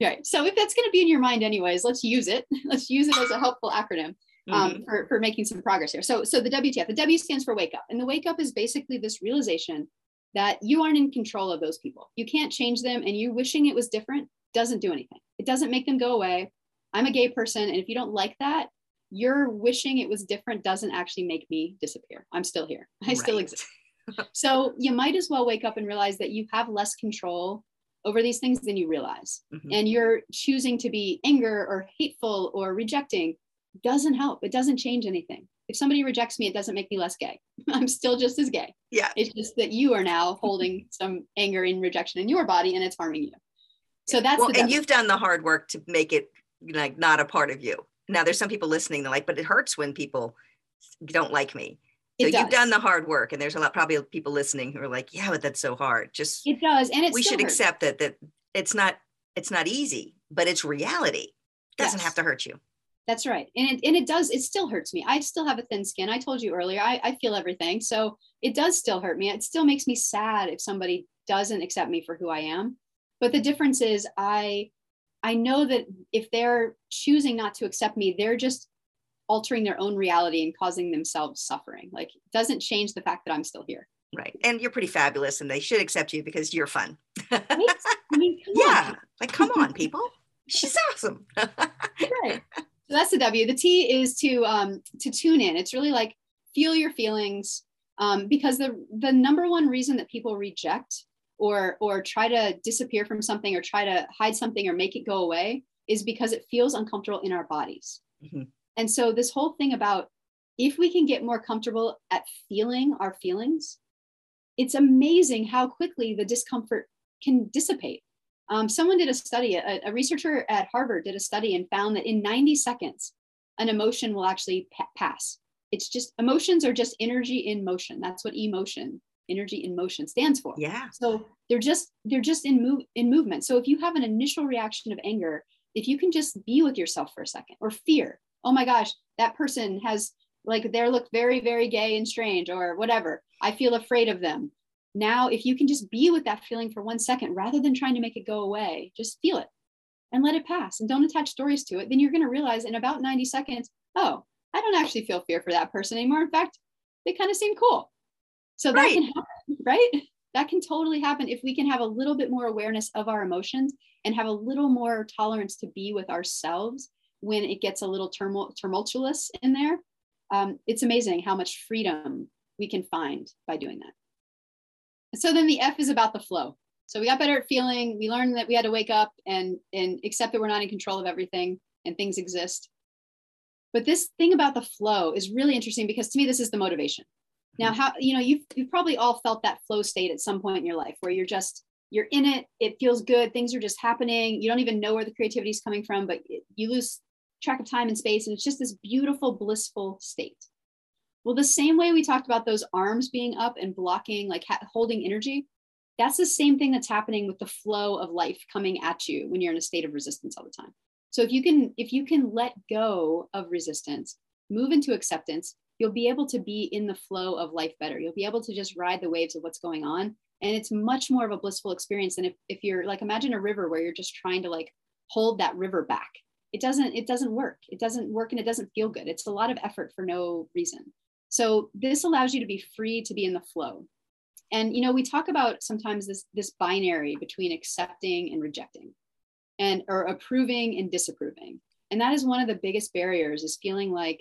Right. 0.00 0.26
So 0.26 0.44
if 0.44 0.54
that's 0.54 0.74
going 0.74 0.84
to 0.84 0.90
be 0.92 1.00
in 1.00 1.08
your 1.08 1.20
mind 1.20 1.42
anyways, 1.42 1.82
let's 1.82 2.04
use 2.04 2.28
it. 2.28 2.46
Let's 2.64 2.90
use 2.90 3.08
it 3.08 3.16
as 3.16 3.30
a 3.30 3.38
helpful 3.38 3.70
acronym 3.70 4.14
um, 4.50 4.72
mm-hmm. 4.72 4.84
for, 4.84 5.06
for 5.08 5.18
making 5.18 5.46
some 5.46 5.62
progress 5.62 5.92
here. 5.92 6.02
So, 6.02 6.22
so 6.22 6.40
the 6.40 6.50
WTF, 6.50 6.86
the 6.86 6.92
W 6.92 7.16
stands 7.16 7.44
for 7.44 7.54
wake 7.54 7.72
up. 7.74 7.86
And 7.88 7.98
the 7.98 8.04
wake 8.04 8.26
up 8.26 8.38
is 8.38 8.52
basically 8.52 8.98
this 8.98 9.22
realization 9.22 9.88
that 10.34 10.58
you 10.62 10.82
aren't 10.82 10.98
in 10.98 11.10
control 11.10 11.50
of 11.50 11.60
those 11.60 11.78
people. 11.78 12.10
You 12.16 12.26
can't 12.26 12.52
change 12.52 12.82
them 12.82 13.02
and 13.02 13.16
you 13.16 13.32
wishing 13.32 13.66
it 13.66 13.74
was 13.74 13.88
different 13.88 14.28
doesn't 14.56 14.80
do 14.80 14.92
anything. 14.92 15.18
It 15.38 15.46
doesn't 15.46 15.70
make 15.70 15.86
them 15.86 15.98
go 15.98 16.14
away. 16.14 16.50
I'm 16.94 17.06
a 17.06 17.12
gay 17.12 17.28
person. 17.28 17.64
And 17.64 17.76
if 17.76 17.88
you 17.88 17.94
don't 17.94 18.12
like 18.12 18.34
that, 18.40 18.68
your 19.10 19.50
wishing 19.50 19.98
it 19.98 20.08
was 20.08 20.24
different 20.24 20.64
doesn't 20.64 20.92
actually 20.92 21.24
make 21.24 21.46
me 21.50 21.76
disappear. 21.80 22.26
I'm 22.32 22.42
still 22.42 22.66
here. 22.66 22.88
I 23.04 23.08
right. 23.08 23.18
still 23.18 23.38
exist. 23.38 23.66
so 24.32 24.72
you 24.78 24.92
might 24.92 25.14
as 25.14 25.28
well 25.30 25.46
wake 25.46 25.64
up 25.64 25.76
and 25.76 25.86
realize 25.86 26.18
that 26.18 26.30
you 26.30 26.46
have 26.52 26.68
less 26.68 26.94
control 26.94 27.64
over 28.04 28.22
these 28.22 28.38
things 28.38 28.60
than 28.60 28.76
you 28.76 28.88
realize. 28.88 29.42
Mm-hmm. 29.52 29.72
And 29.72 29.88
you're 29.88 30.20
choosing 30.32 30.78
to 30.78 30.90
be 30.90 31.20
anger 31.24 31.66
or 31.66 31.86
hateful 31.98 32.50
or 32.54 32.72
rejecting 32.72 33.36
doesn't 33.82 34.14
help. 34.14 34.40
It 34.42 34.52
doesn't 34.52 34.78
change 34.78 35.06
anything. 35.06 35.48
If 35.68 35.76
somebody 35.76 36.04
rejects 36.04 36.38
me, 36.38 36.46
it 36.46 36.54
doesn't 36.54 36.74
make 36.74 36.90
me 36.90 36.98
less 36.98 37.16
gay. 37.16 37.40
I'm 37.72 37.88
still 37.88 38.16
just 38.16 38.38
as 38.38 38.50
gay. 38.50 38.74
Yeah. 38.90 39.10
It's 39.16 39.32
just 39.34 39.56
that 39.56 39.72
you 39.72 39.94
are 39.94 40.04
now 40.04 40.34
holding 40.40 40.86
some 40.90 41.26
anger 41.36 41.64
and 41.64 41.80
rejection 41.80 42.20
in 42.20 42.28
your 42.28 42.44
body 42.44 42.74
and 42.74 42.84
it's 42.84 42.96
harming 42.96 43.24
you. 43.24 43.32
So 44.08 44.20
that's 44.20 44.38
well, 44.38 44.52
and 44.56 44.70
you've 44.70 44.86
done 44.86 45.08
the 45.08 45.16
hard 45.16 45.42
work 45.42 45.68
to 45.68 45.82
make 45.88 46.12
it 46.12 46.30
like 46.62 46.96
not 46.96 47.18
a 47.18 47.24
part 47.24 47.50
of 47.50 47.62
you. 47.62 47.84
Now 48.08 48.22
there's 48.22 48.38
some 48.38 48.48
people 48.48 48.68
listening 48.68 49.02
that 49.02 49.10
like, 49.10 49.26
but 49.26 49.38
it 49.38 49.44
hurts 49.44 49.76
when 49.76 49.94
people 49.94 50.36
don't 51.04 51.32
like 51.32 51.56
me. 51.56 51.80
So 52.20 52.28
you've 52.28 52.50
done 52.50 52.70
the 52.70 52.78
hard 52.78 53.06
work, 53.06 53.32
and 53.32 53.42
there's 53.42 53.56
a 53.56 53.58
lot 53.58 53.74
probably 53.74 54.00
people 54.00 54.32
listening 54.32 54.72
who 54.72 54.80
are 54.80 54.88
like, 54.88 55.12
"Yeah, 55.12 55.28
but 55.28 55.42
that's 55.42 55.60
so 55.60 55.76
hard." 55.76 56.14
Just 56.14 56.46
it 56.46 56.60
does, 56.60 56.88
and 56.88 57.04
it's 57.04 57.12
we 57.12 57.22
should 57.22 57.40
hurts. 57.40 57.52
accept 57.52 57.80
that 57.80 57.98
that 57.98 58.16
it's 58.54 58.74
not 58.74 58.96
it's 59.34 59.50
not 59.50 59.66
easy, 59.66 60.14
but 60.30 60.48
it's 60.48 60.64
reality. 60.64 61.18
It 61.18 61.76
doesn't 61.76 61.98
yes. 61.98 62.04
have 62.04 62.14
to 62.14 62.22
hurt 62.22 62.46
you. 62.46 62.58
That's 63.06 63.26
right, 63.26 63.48
and 63.56 63.70
it, 63.70 63.80
and 63.84 63.96
it 63.96 64.06
does. 64.06 64.30
It 64.30 64.42
still 64.42 64.68
hurts 64.68 64.92
me. 64.92 65.04
I 65.06 65.20
still 65.20 65.46
have 65.46 65.58
a 65.58 65.62
thin 65.62 65.84
skin. 65.84 66.08
I 66.08 66.18
told 66.18 66.42
you 66.42 66.54
earlier. 66.54 66.80
I, 66.80 67.00
I 67.04 67.18
feel 67.20 67.34
everything, 67.34 67.80
so 67.80 68.18
it 68.42 68.54
does 68.54 68.78
still 68.78 69.00
hurt 69.00 69.18
me. 69.18 69.30
It 69.30 69.42
still 69.42 69.64
makes 69.64 69.86
me 69.86 69.94
sad 69.94 70.48
if 70.48 70.60
somebody 70.60 71.06
doesn't 71.28 71.62
accept 71.62 71.90
me 71.90 72.02
for 72.04 72.16
who 72.16 72.28
I 72.28 72.40
am. 72.40 72.76
But 73.20 73.32
the 73.32 73.40
difference 73.40 73.80
is, 73.80 74.06
I 74.16 74.70
I 75.22 75.34
know 75.34 75.66
that 75.66 75.86
if 76.12 76.30
they're 76.30 76.74
choosing 76.90 77.36
not 77.36 77.54
to 77.54 77.64
accept 77.64 77.96
me, 77.96 78.14
they're 78.18 78.36
just 78.36 78.68
altering 79.28 79.64
their 79.64 79.80
own 79.80 79.96
reality 79.96 80.42
and 80.42 80.56
causing 80.56 80.90
themselves 80.90 81.42
suffering. 81.42 81.90
Like 81.92 82.08
it 82.14 82.22
doesn't 82.32 82.60
change 82.60 82.94
the 82.94 83.02
fact 83.02 83.24
that 83.26 83.32
I'm 83.32 83.44
still 83.44 83.64
here. 83.66 83.88
Right. 84.16 84.36
And 84.44 84.60
you're 84.60 84.70
pretty 84.70 84.86
fabulous 84.86 85.40
and 85.40 85.50
they 85.50 85.60
should 85.60 85.80
accept 85.80 86.12
you 86.12 86.22
because 86.22 86.54
you're 86.54 86.66
fun. 86.66 86.96
right? 87.30 87.44
I 87.50 88.16
mean, 88.16 88.38
yeah. 88.54 88.90
On. 88.90 88.96
Like, 89.20 89.32
come 89.32 89.50
on, 89.56 89.72
people. 89.72 90.00
She's 90.48 90.76
awesome. 90.92 91.26
right. 91.36 92.40
So 92.88 92.96
that's 92.96 93.10
the 93.10 93.18
W. 93.18 93.46
The 93.46 93.54
T 93.54 94.00
is 94.00 94.16
to 94.18 94.44
um 94.44 94.82
to 95.00 95.10
tune 95.10 95.40
in. 95.40 95.56
It's 95.56 95.74
really 95.74 95.92
like 95.92 96.14
feel 96.54 96.74
your 96.74 96.92
feelings. 96.92 97.62
Um, 97.98 98.28
because 98.28 98.58
the 98.58 98.86
the 98.98 99.12
number 99.12 99.48
one 99.48 99.68
reason 99.68 99.96
that 99.96 100.10
people 100.10 100.36
reject 100.36 101.04
or 101.38 101.76
or 101.80 102.02
try 102.02 102.28
to 102.28 102.58
disappear 102.62 103.04
from 103.04 103.22
something 103.22 103.56
or 103.56 103.62
try 103.62 103.84
to 103.84 104.06
hide 104.16 104.36
something 104.36 104.68
or 104.68 104.72
make 104.72 104.96
it 104.96 105.06
go 105.06 105.22
away 105.22 105.62
is 105.88 106.02
because 106.02 106.32
it 106.32 106.46
feels 106.50 106.74
uncomfortable 106.74 107.20
in 107.20 107.32
our 107.32 107.44
bodies. 107.44 108.00
Mm-hmm. 108.22 108.42
And 108.76 108.90
so, 108.90 109.12
this 109.12 109.30
whole 109.30 109.52
thing 109.52 109.72
about 109.72 110.08
if 110.58 110.78
we 110.78 110.92
can 110.92 111.06
get 111.06 111.24
more 111.24 111.40
comfortable 111.40 111.98
at 112.10 112.24
feeling 112.48 112.96
our 113.00 113.14
feelings, 113.20 113.78
it's 114.56 114.74
amazing 114.74 115.46
how 115.46 115.68
quickly 115.68 116.14
the 116.14 116.24
discomfort 116.24 116.88
can 117.22 117.48
dissipate. 117.52 118.02
Um, 118.48 118.68
someone 118.68 118.98
did 118.98 119.08
a 119.08 119.14
study, 119.14 119.56
a, 119.56 119.80
a, 119.84 119.92
researcher 119.92 120.44
at 120.48 120.68
Harvard 120.70 121.04
did 121.04 121.16
a 121.16 121.20
study 121.20 121.56
and 121.56 121.68
found 121.68 121.96
that 121.96 122.08
in 122.08 122.22
90 122.22 122.54
seconds, 122.54 123.12
an 123.58 123.68
emotion 123.68 124.14
will 124.14 124.26
actually 124.26 124.68
pa- 124.76 124.88
pass. 124.96 125.38
It's 125.72 125.88
just 125.88 126.12
emotions 126.18 126.64
are 126.64 126.72
just 126.72 126.96
energy 127.00 127.38
in 127.38 127.64
motion. 127.64 128.00
That's 128.00 128.24
what 128.24 128.36
emotion, 128.36 129.00
energy 129.28 129.56
in 129.56 129.74
motion 129.74 130.06
stands 130.06 130.38
for. 130.38 130.54
Yeah. 130.58 130.88
So 130.92 131.26
they're 131.48 131.58
just 131.58 131.90
they're 132.04 132.20
just 132.20 132.46
in 132.46 132.62
move 132.62 132.82
in 132.94 133.10
movement. 133.10 133.44
So 133.44 133.56
if 133.58 133.66
you 133.66 133.78
have 133.80 133.96
an 133.96 134.04
initial 134.04 134.44
reaction 134.44 134.92
of 134.92 135.00
anger, 135.04 135.44
if 135.74 135.88
you 135.88 135.98
can 135.98 136.12
just 136.12 136.44
be 136.46 136.62
with 136.62 136.78
yourself 136.78 137.12
for 137.14 137.22
a 137.22 137.26
second, 137.26 137.56
or 137.60 137.70
fear, 137.70 138.20
oh 138.44 138.52
my 138.52 138.64
gosh, 138.64 138.92
that 139.18 139.36
person 139.36 139.80
has 139.80 140.12
like 140.44 140.70
they 140.72 140.88
look 140.88 141.08
very, 141.12 141.40
very 141.40 141.68
gay 141.68 141.96
and 141.96 142.06
strange 142.06 142.48
or 142.48 142.76
whatever. 142.76 143.22
I 143.42 143.52
feel 143.52 143.74
afraid 143.74 144.08
of 144.08 144.20
them. 144.20 144.52
Now, 144.96 145.28
if 145.28 145.44
you 145.44 145.54
can 145.56 145.68
just 145.68 145.90
be 145.90 146.10
with 146.10 146.24
that 146.24 146.44
feeling 146.44 146.70
for 146.70 146.82
one 146.82 146.98
second 146.98 147.34
rather 147.34 147.60
than 147.60 147.74
trying 147.74 147.94
to 147.96 148.00
make 148.00 148.16
it 148.16 148.26
go 148.26 148.40
away, 148.40 148.92
just 148.96 149.18
feel 149.20 149.36
it 149.36 149.46
and 150.10 150.24
let 150.24 150.34
it 150.34 150.46
pass 150.46 150.80
and 150.80 150.88
don't 150.88 151.04
attach 151.04 151.28
stories 151.28 151.64
to 151.64 151.78
it, 151.78 151.90
then 151.90 152.00
you're 152.00 152.10
going 152.10 152.22
to 152.22 152.30
realize 152.30 152.64
in 152.64 152.76
about 152.76 153.02
90 153.02 153.26
seconds, 153.26 153.68
oh, 153.94 154.24
I 154.54 154.60
don't 154.62 154.82
actually 154.82 155.04
feel 155.04 155.20
fear 155.20 155.42
for 155.42 155.52
that 155.52 155.70
person 155.70 155.98
anymore. 155.98 156.22
In 156.22 156.30
fact, 156.30 156.58
they 157.04 157.12
kind 157.12 157.30
of 157.30 157.36
seem 157.36 157.56
cool. 157.56 157.92
So 158.56 158.72
that 158.72 158.78
right. 158.78 158.94
can 158.94 159.02
happen, 159.02 159.58
right? 159.66 159.90
That 160.32 160.48
can 160.48 160.62
totally 160.66 161.00
happen 161.00 161.28
if 161.28 161.40
we 161.44 161.54
can 161.54 161.70
have 161.70 161.80
a 161.80 161.84
little 161.84 162.16
bit 162.16 162.30
more 162.30 162.46
awareness 162.46 162.90
of 162.94 163.06
our 163.06 163.22
emotions 163.22 163.74
and 164.06 164.14
have 164.14 164.26
a 164.26 164.32
little 164.32 164.70
more 164.70 165.06
tolerance 165.14 165.56
to 165.56 165.66
be 165.74 165.92
with 165.92 166.08
ourselves 166.08 166.88
when 167.20 167.44
it 167.44 167.60
gets 167.60 167.82
a 167.82 167.86
little 167.86 168.10
tumultuous 168.10 169.30
in 169.42 169.52
there, 169.52 169.78
um, 170.30 170.58
it's 170.66 170.82
amazing 170.82 171.20
how 171.20 171.36
much 171.36 171.66
freedom 171.68 172.28
we 172.58 172.66
can 172.66 172.82
find 172.84 173.28
by 173.46 173.58
doing 173.58 173.80
that. 173.80 173.92
So 175.14 175.32
then 175.32 175.46
the 175.46 175.60
F 175.60 175.78
is 175.78 175.88
about 175.88 176.12
the 176.12 176.20
flow. 176.20 176.56
So 176.86 177.00
we 177.00 177.06
got 177.06 177.18
better 177.18 177.38
at 177.38 177.48
feeling. 177.48 177.98
We 177.98 178.10
learned 178.10 178.36
that 178.36 178.48
we 178.48 178.54
had 178.54 178.64
to 178.64 178.70
wake 178.70 178.90
up 178.90 179.12
and 179.26 179.56
and 179.72 180.00
accept 180.04 180.32
that 180.32 180.40
we're 180.40 180.48
not 180.48 180.62
in 180.62 180.68
control 180.68 180.98
of 180.98 181.06
everything 181.06 181.60
and 181.84 181.96
things 181.96 182.18
exist. 182.18 182.68
But 183.72 183.84
this 183.84 184.08
thing 184.18 184.32
about 184.32 184.54
the 184.54 184.62
flow 184.62 185.12
is 185.12 185.30
really 185.30 185.54
interesting 185.54 185.86
because 185.86 186.08
to 186.10 186.18
me 186.18 186.26
this 186.26 186.40
is 186.40 186.50
the 186.50 186.56
motivation. 186.56 187.04
Now, 187.58 187.68
hmm. 187.68 187.80
how 187.80 187.92
you 187.98 188.14
know 188.14 188.20
you've 188.20 188.42
you've 188.54 188.70
probably 188.70 188.96
all 188.96 189.20
felt 189.20 189.42
that 189.42 189.58
flow 189.66 189.82
state 189.82 190.10
at 190.10 190.20
some 190.20 190.40
point 190.40 190.58
in 190.58 190.66
your 190.66 190.76
life 190.76 190.96
where 191.00 191.12
you're 191.12 191.26
just 191.26 191.64
you're 191.90 192.06
in 192.10 192.24
it, 192.24 192.46
it 192.60 192.76
feels 192.80 193.02
good, 193.02 193.32
things 193.32 193.54
are 193.54 193.60
just 193.60 193.80
happening. 193.80 194.42
You 194.42 194.50
don't 194.50 194.58
even 194.58 194.80
know 194.80 194.94
where 194.94 195.04
the 195.04 195.14
creativity 195.14 195.50
is 195.50 195.60
coming 195.60 195.84
from, 195.84 196.06
but 196.06 196.20
you 196.54 196.70
lose 196.70 197.00
track 197.42 197.60
of 197.60 197.70
time 197.70 197.88
and 197.88 197.96
space. 197.96 198.26
And 198.26 198.34
it's 198.34 198.44
just 198.44 198.58
this 198.58 198.74
beautiful, 198.82 199.32
blissful 199.32 199.98
state. 200.00 200.36
Well, 201.26 201.34
the 201.34 201.42
same 201.42 201.76
way 201.76 201.92
we 201.92 202.04
talked 202.04 202.28
about 202.28 202.46
those 202.46 202.62
arms 202.72 203.08
being 203.08 203.36
up 203.36 203.56
and 203.60 203.74
blocking, 203.74 204.28
like 204.28 204.44
ha- 204.46 204.60
holding 204.72 205.04
energy, 205.04 205.48
that's 205.98 206.16
the 206.16 206.24
same 206.24 206.56
thing 206.56 206.70
that's 206.70 206.88
happening 206.88 207.26
with 207.26 207.40
the 207.40 207.46
flow 207.46 207.96
of 207.96 208.10
life 208.10 208.38
coming 208.52 208.80
at 208.84 209.08
you 209.08 209.28
when 209.28 209.40
you're 209.40 209.50
in 209.50 209.58
a 209.58 209.60
state 209.60 209.84
of 209.84 209.92
resistance 209.92 210.36
all 210.36 210.44
the 210.44 210.52
time. 210.56 210.72
So 211.10 211.22
if 211.22 211.32
you 211.32 211.42
can, 211.42 211.74
if 211.76 211.92
you 211.92 212.06
can 212.06 212.32
let 212.32 212.52
go 212.70 213.28
of 213.34 213.50
resistance, 213.50 214.18
move 214.50 214.70
into 214.70 214.94
acceptance, 214.94 215.56
you'll 215.80 215.90
be 215.90 216.08
able 216.08 216.26
to 216.26 216.38
be 216.38 216.68
in 216.70 216.86
the 216.86 216.94
flow 216.94 217.34
of 217.34 217.52
life 217.52 217.72
better. 217.80 217.98
You'll 217.98 218.12
be 218.12 218.24
able 218.24 218.42
to 218.42 218.54
just 218.54 218.76
ride 218.76 219.00
the 219.00 219.10
waves 219.10 219.34
of 219.34 219.42
what's 219.42 219.58
going 219.58 219.84
on. 219.84 220.14
And 220.42 220.54
it's 220.54 220.70
much 220.70 221.10
more 221.10 221.24
of 221.24 221.32
a 221.32 221.38
blissful 221.38 221.72
experience 221.72 222.14
than 222.14 222.26
if, 222.26 222.34
if 222.48 222.62
you're 222.62 222.86
like, 222.86 223.02
imagine 223.02 223.32
a 223.32 223.40
river 223.40 223.68
where 223.68 223.82
you're 223.82 223.92
just 223.92 224.14
trying 224.14 224.44
to 224.44 224.48
like 224.48 224.72
hold 225.08 225.40
that 225.40 225.56
river 225.56 225.82
back 225.82 226.10
it 226.52 226.60
doesn't 226.60 226.94
it 226.94 227.06
doesn't 227.06 227.32
work 227.32 227.58
it 227.68 227.78
doesn't 227.78 228.12
work 228.12 228.32
and 228.32 228.40
it 228.40 228.44
doesn't 228.44 228.70
feel 228.74 228.88
good 228.88 229.08
it's 229.08 229.26
a 229.26 229.30
lot 229.30 229.50
of 229.50 229.58
effort 229.62 229.92
for 229.94 230.04
no 230.04 230.48
reason 230.54 230.92
so 231.28 231.70
this 231.74 232.04
allows 232.04 232.34
you 232.34 232.40
to 232.40 232.46
be 232.46 232.64
free 232.76 233.02
to 233.02 233.14
be 233.14 233.24
in 233.24 233.32
the 233.32 233.40
flow 233.40 233.84
and 234.52 234.74
you 234.76 234.82
know 234.82 234.92
we 234.92 235.02
talk 235.02 235.28
about 235.28 235.62
sometimes 235.62 236.06
this 236.06 236.24
this 236.34 236.50
binary 236.58 237.16
between 237.18 237.52
accepting 237.52 238.32
and 238.32 238.42
rejecting 238.42 238.92
and 239.58 239.82
or 239.88 240.02
approving 240.02 240.78
and 240.78 240.90
disapproving 240.90 241.60
and 241.90 242.00
that 242.00 242.12
is 242.12 242.24
one 242.24 242.40
of 242.40 242.48
the 242.48 242.60
biggest 242.62 242.92
barriers 242.92 243.42
is 243.42 243.58
feeling 243.62 243.90
like 243.90 244.20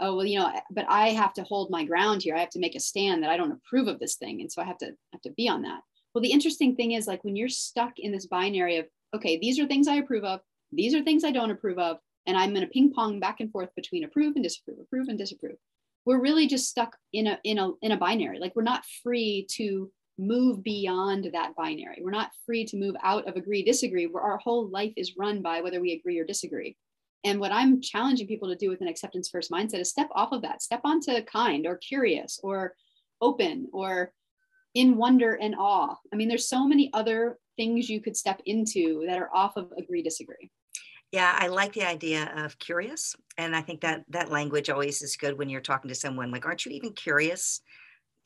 oh 0.00 0.16
well 0.16 0.26
you 0.26 0.38
know 0.38 0.50
but 0.70 0.86
i 0.88 1.08
have 1.08 1.32
to 1.32 1.42
hold 1.42 1.70
my 1.70 1.84
ground 1.84 2.22
here 2.22 2.34
i 2.34 2.40
have 2.40 2.50
to 2.50 2.60
make 2.60 2.74
a 2.74 2.80
stand 2.80 3.22
that 3.22 3.30
i 3.30 3.36
don't 3.36 3.52
approve 3.52 3.88
of 3.88 3.98
this 3.98 4.16
thing 4.16 4.40
and 4.40 4.50
so 4.50 4.62
i 4.62 4.64
have 4.64 4.78
to 4.78 4.92
have 5.12 5.22
to 5.22 5.30
be 5.32 5.48
on 5.48 5.62
that 5.62 5.80
well 6.14 6.22
the 6.22 6.32
interesting 6.32 6.74
thing 6.74 6.92
is 6.92 7.06
like 7.06 7.22
when 7.24 7.36
you're 7.36 7.48
stuck 7.48 7.92
in 7.98 8.12
this 8.12 8.26
binary 8.26 8.78
of 8.78 8.86
okay 9.14 9.38
these 9.38 9.58
are 9.58 9.66
things 9.66 9.88
i 9.88 9.96
approve 9.96 10.24
of 10.24 10.40
these 10.72 10.94
are 10.94 11.02
things 11.02 11.24
I 11.24 11.32
don't 11.32 11.50
approve 11.50 11.78
of. 11.78 11.98
And 12.26 12.36
I'm 12.36 12.50
going 12.50 12.62
to 12.62 12.68
ping 12.68 12.92
pong 12.92 13.18
back 13.18 13.40
and 13.40 13.50
forth 13.50 13.74
between 13.74 14.04
approve 14.04 14.36
and 14.36 14.44
disapprove, 14.44 14.78
approve 14.78 15.08
and 15.08 15.18
disapprove. 15.18 15.56
We're 16.06 16.20
really 16.20 16.46
just 16.46 16.68
stuck 16.68 16.96
in 17.12 17.26
a 17.26 17.38
in 17.44 17.58
a 17.58 17.70
in 17.82 17.92
a 17.92 17.96
binary. 17.96 18.38
Like 18.38 18.56
we're 18.56 18.62
not 18.62 18.84
free 19.02 19.46
to 19.52 19.90
move 20.18 20.62
beyond 20.62 21.30
that 21.32 21.54
binary. 21.56 22.00
We're 22.02 22.10
not 22.10 22.30
free 22.44 22.64
to 22.66 22.76
move 22.76 22.94
out 23.02 23.26
of 23.26 23.36
agree 23.36 23.62
disagree 23.62 24.06
where 24.06 24.22
our 24.22 24.38
whole 24.38 24.68
life 24.68 24.92
is 24.96 25.16
run 25.16 25.42
by 25.42 25.60
whether 25.60 25.80
we 25.80 25.92
agree 25.92 26.18
or 26.18 26.24
disagree. 26.24 26.76
And 27.24 27.38
what 27.38 27.52
I'm 27.52 27.80
challenging 27.80 28.26
people 28.26 28.48
to 28.48 28.56
do 28.56 28.70
with 28.70 28.80
an 28.80 28.88
acceptance 28.88 29.28
first 29.28 29.50
mindset 29.50 29.80
is 29.80 29.90
step 29.90 30.08
off 30.14 30.32
of 30.32 30.42
that, 30.42 30.62
step 30.62 30.80
onto 30.84 31.20
kind 31.22 31.66
or 31.66 31.76
curious 31.76 32.40
or 32.42 32.74
open 33.20 33.68
or 33.72 34.12
in 34.74 34.96
wonder 34.96 35.34
and 35.34 35.54
awe. 35.56 35.96
I 36.12 36.16
mean, 36.16 36.28
there's 36.28 36.48
so 36.48 36.66
many 36.66 36.90
other 36.92 37.38
things 37.56 37.90
you 37.90 38.00
could 38.00 38.16
step 38.16 38.40
into 38.46 39.04
that 39.06 39.18
are 39.18 39.30
off 39.34 39.56
of 39.56 39.72
agree 39.76 40.02
disagree. 40.02 40.50
Yeah, 41.12 41.36
I 41.36 41.48
like 41.48 41.72
the 41.72 41.84
idea 41.84 42.32
of 42.36 42.58
curious. 42.58 43.16
And 43.36 43.56
I 43.56 43.62
think 43.62 43.80
that 43.80 44.04
that 44.10 44.30
language 44.30 44.70
always 44.70 45.02
is 45.02 45.16
good 45.16 45.36
when 45.36 45.48
you're 45.48 45.60
talking 45.60 45.88
to 45.88 45.94
someone 45.94 46.30
like, 46.30 46.46
aren't 46.46 46.64
you 46.64 46.72
even 46.72 46.92
curious? 46.92 47.62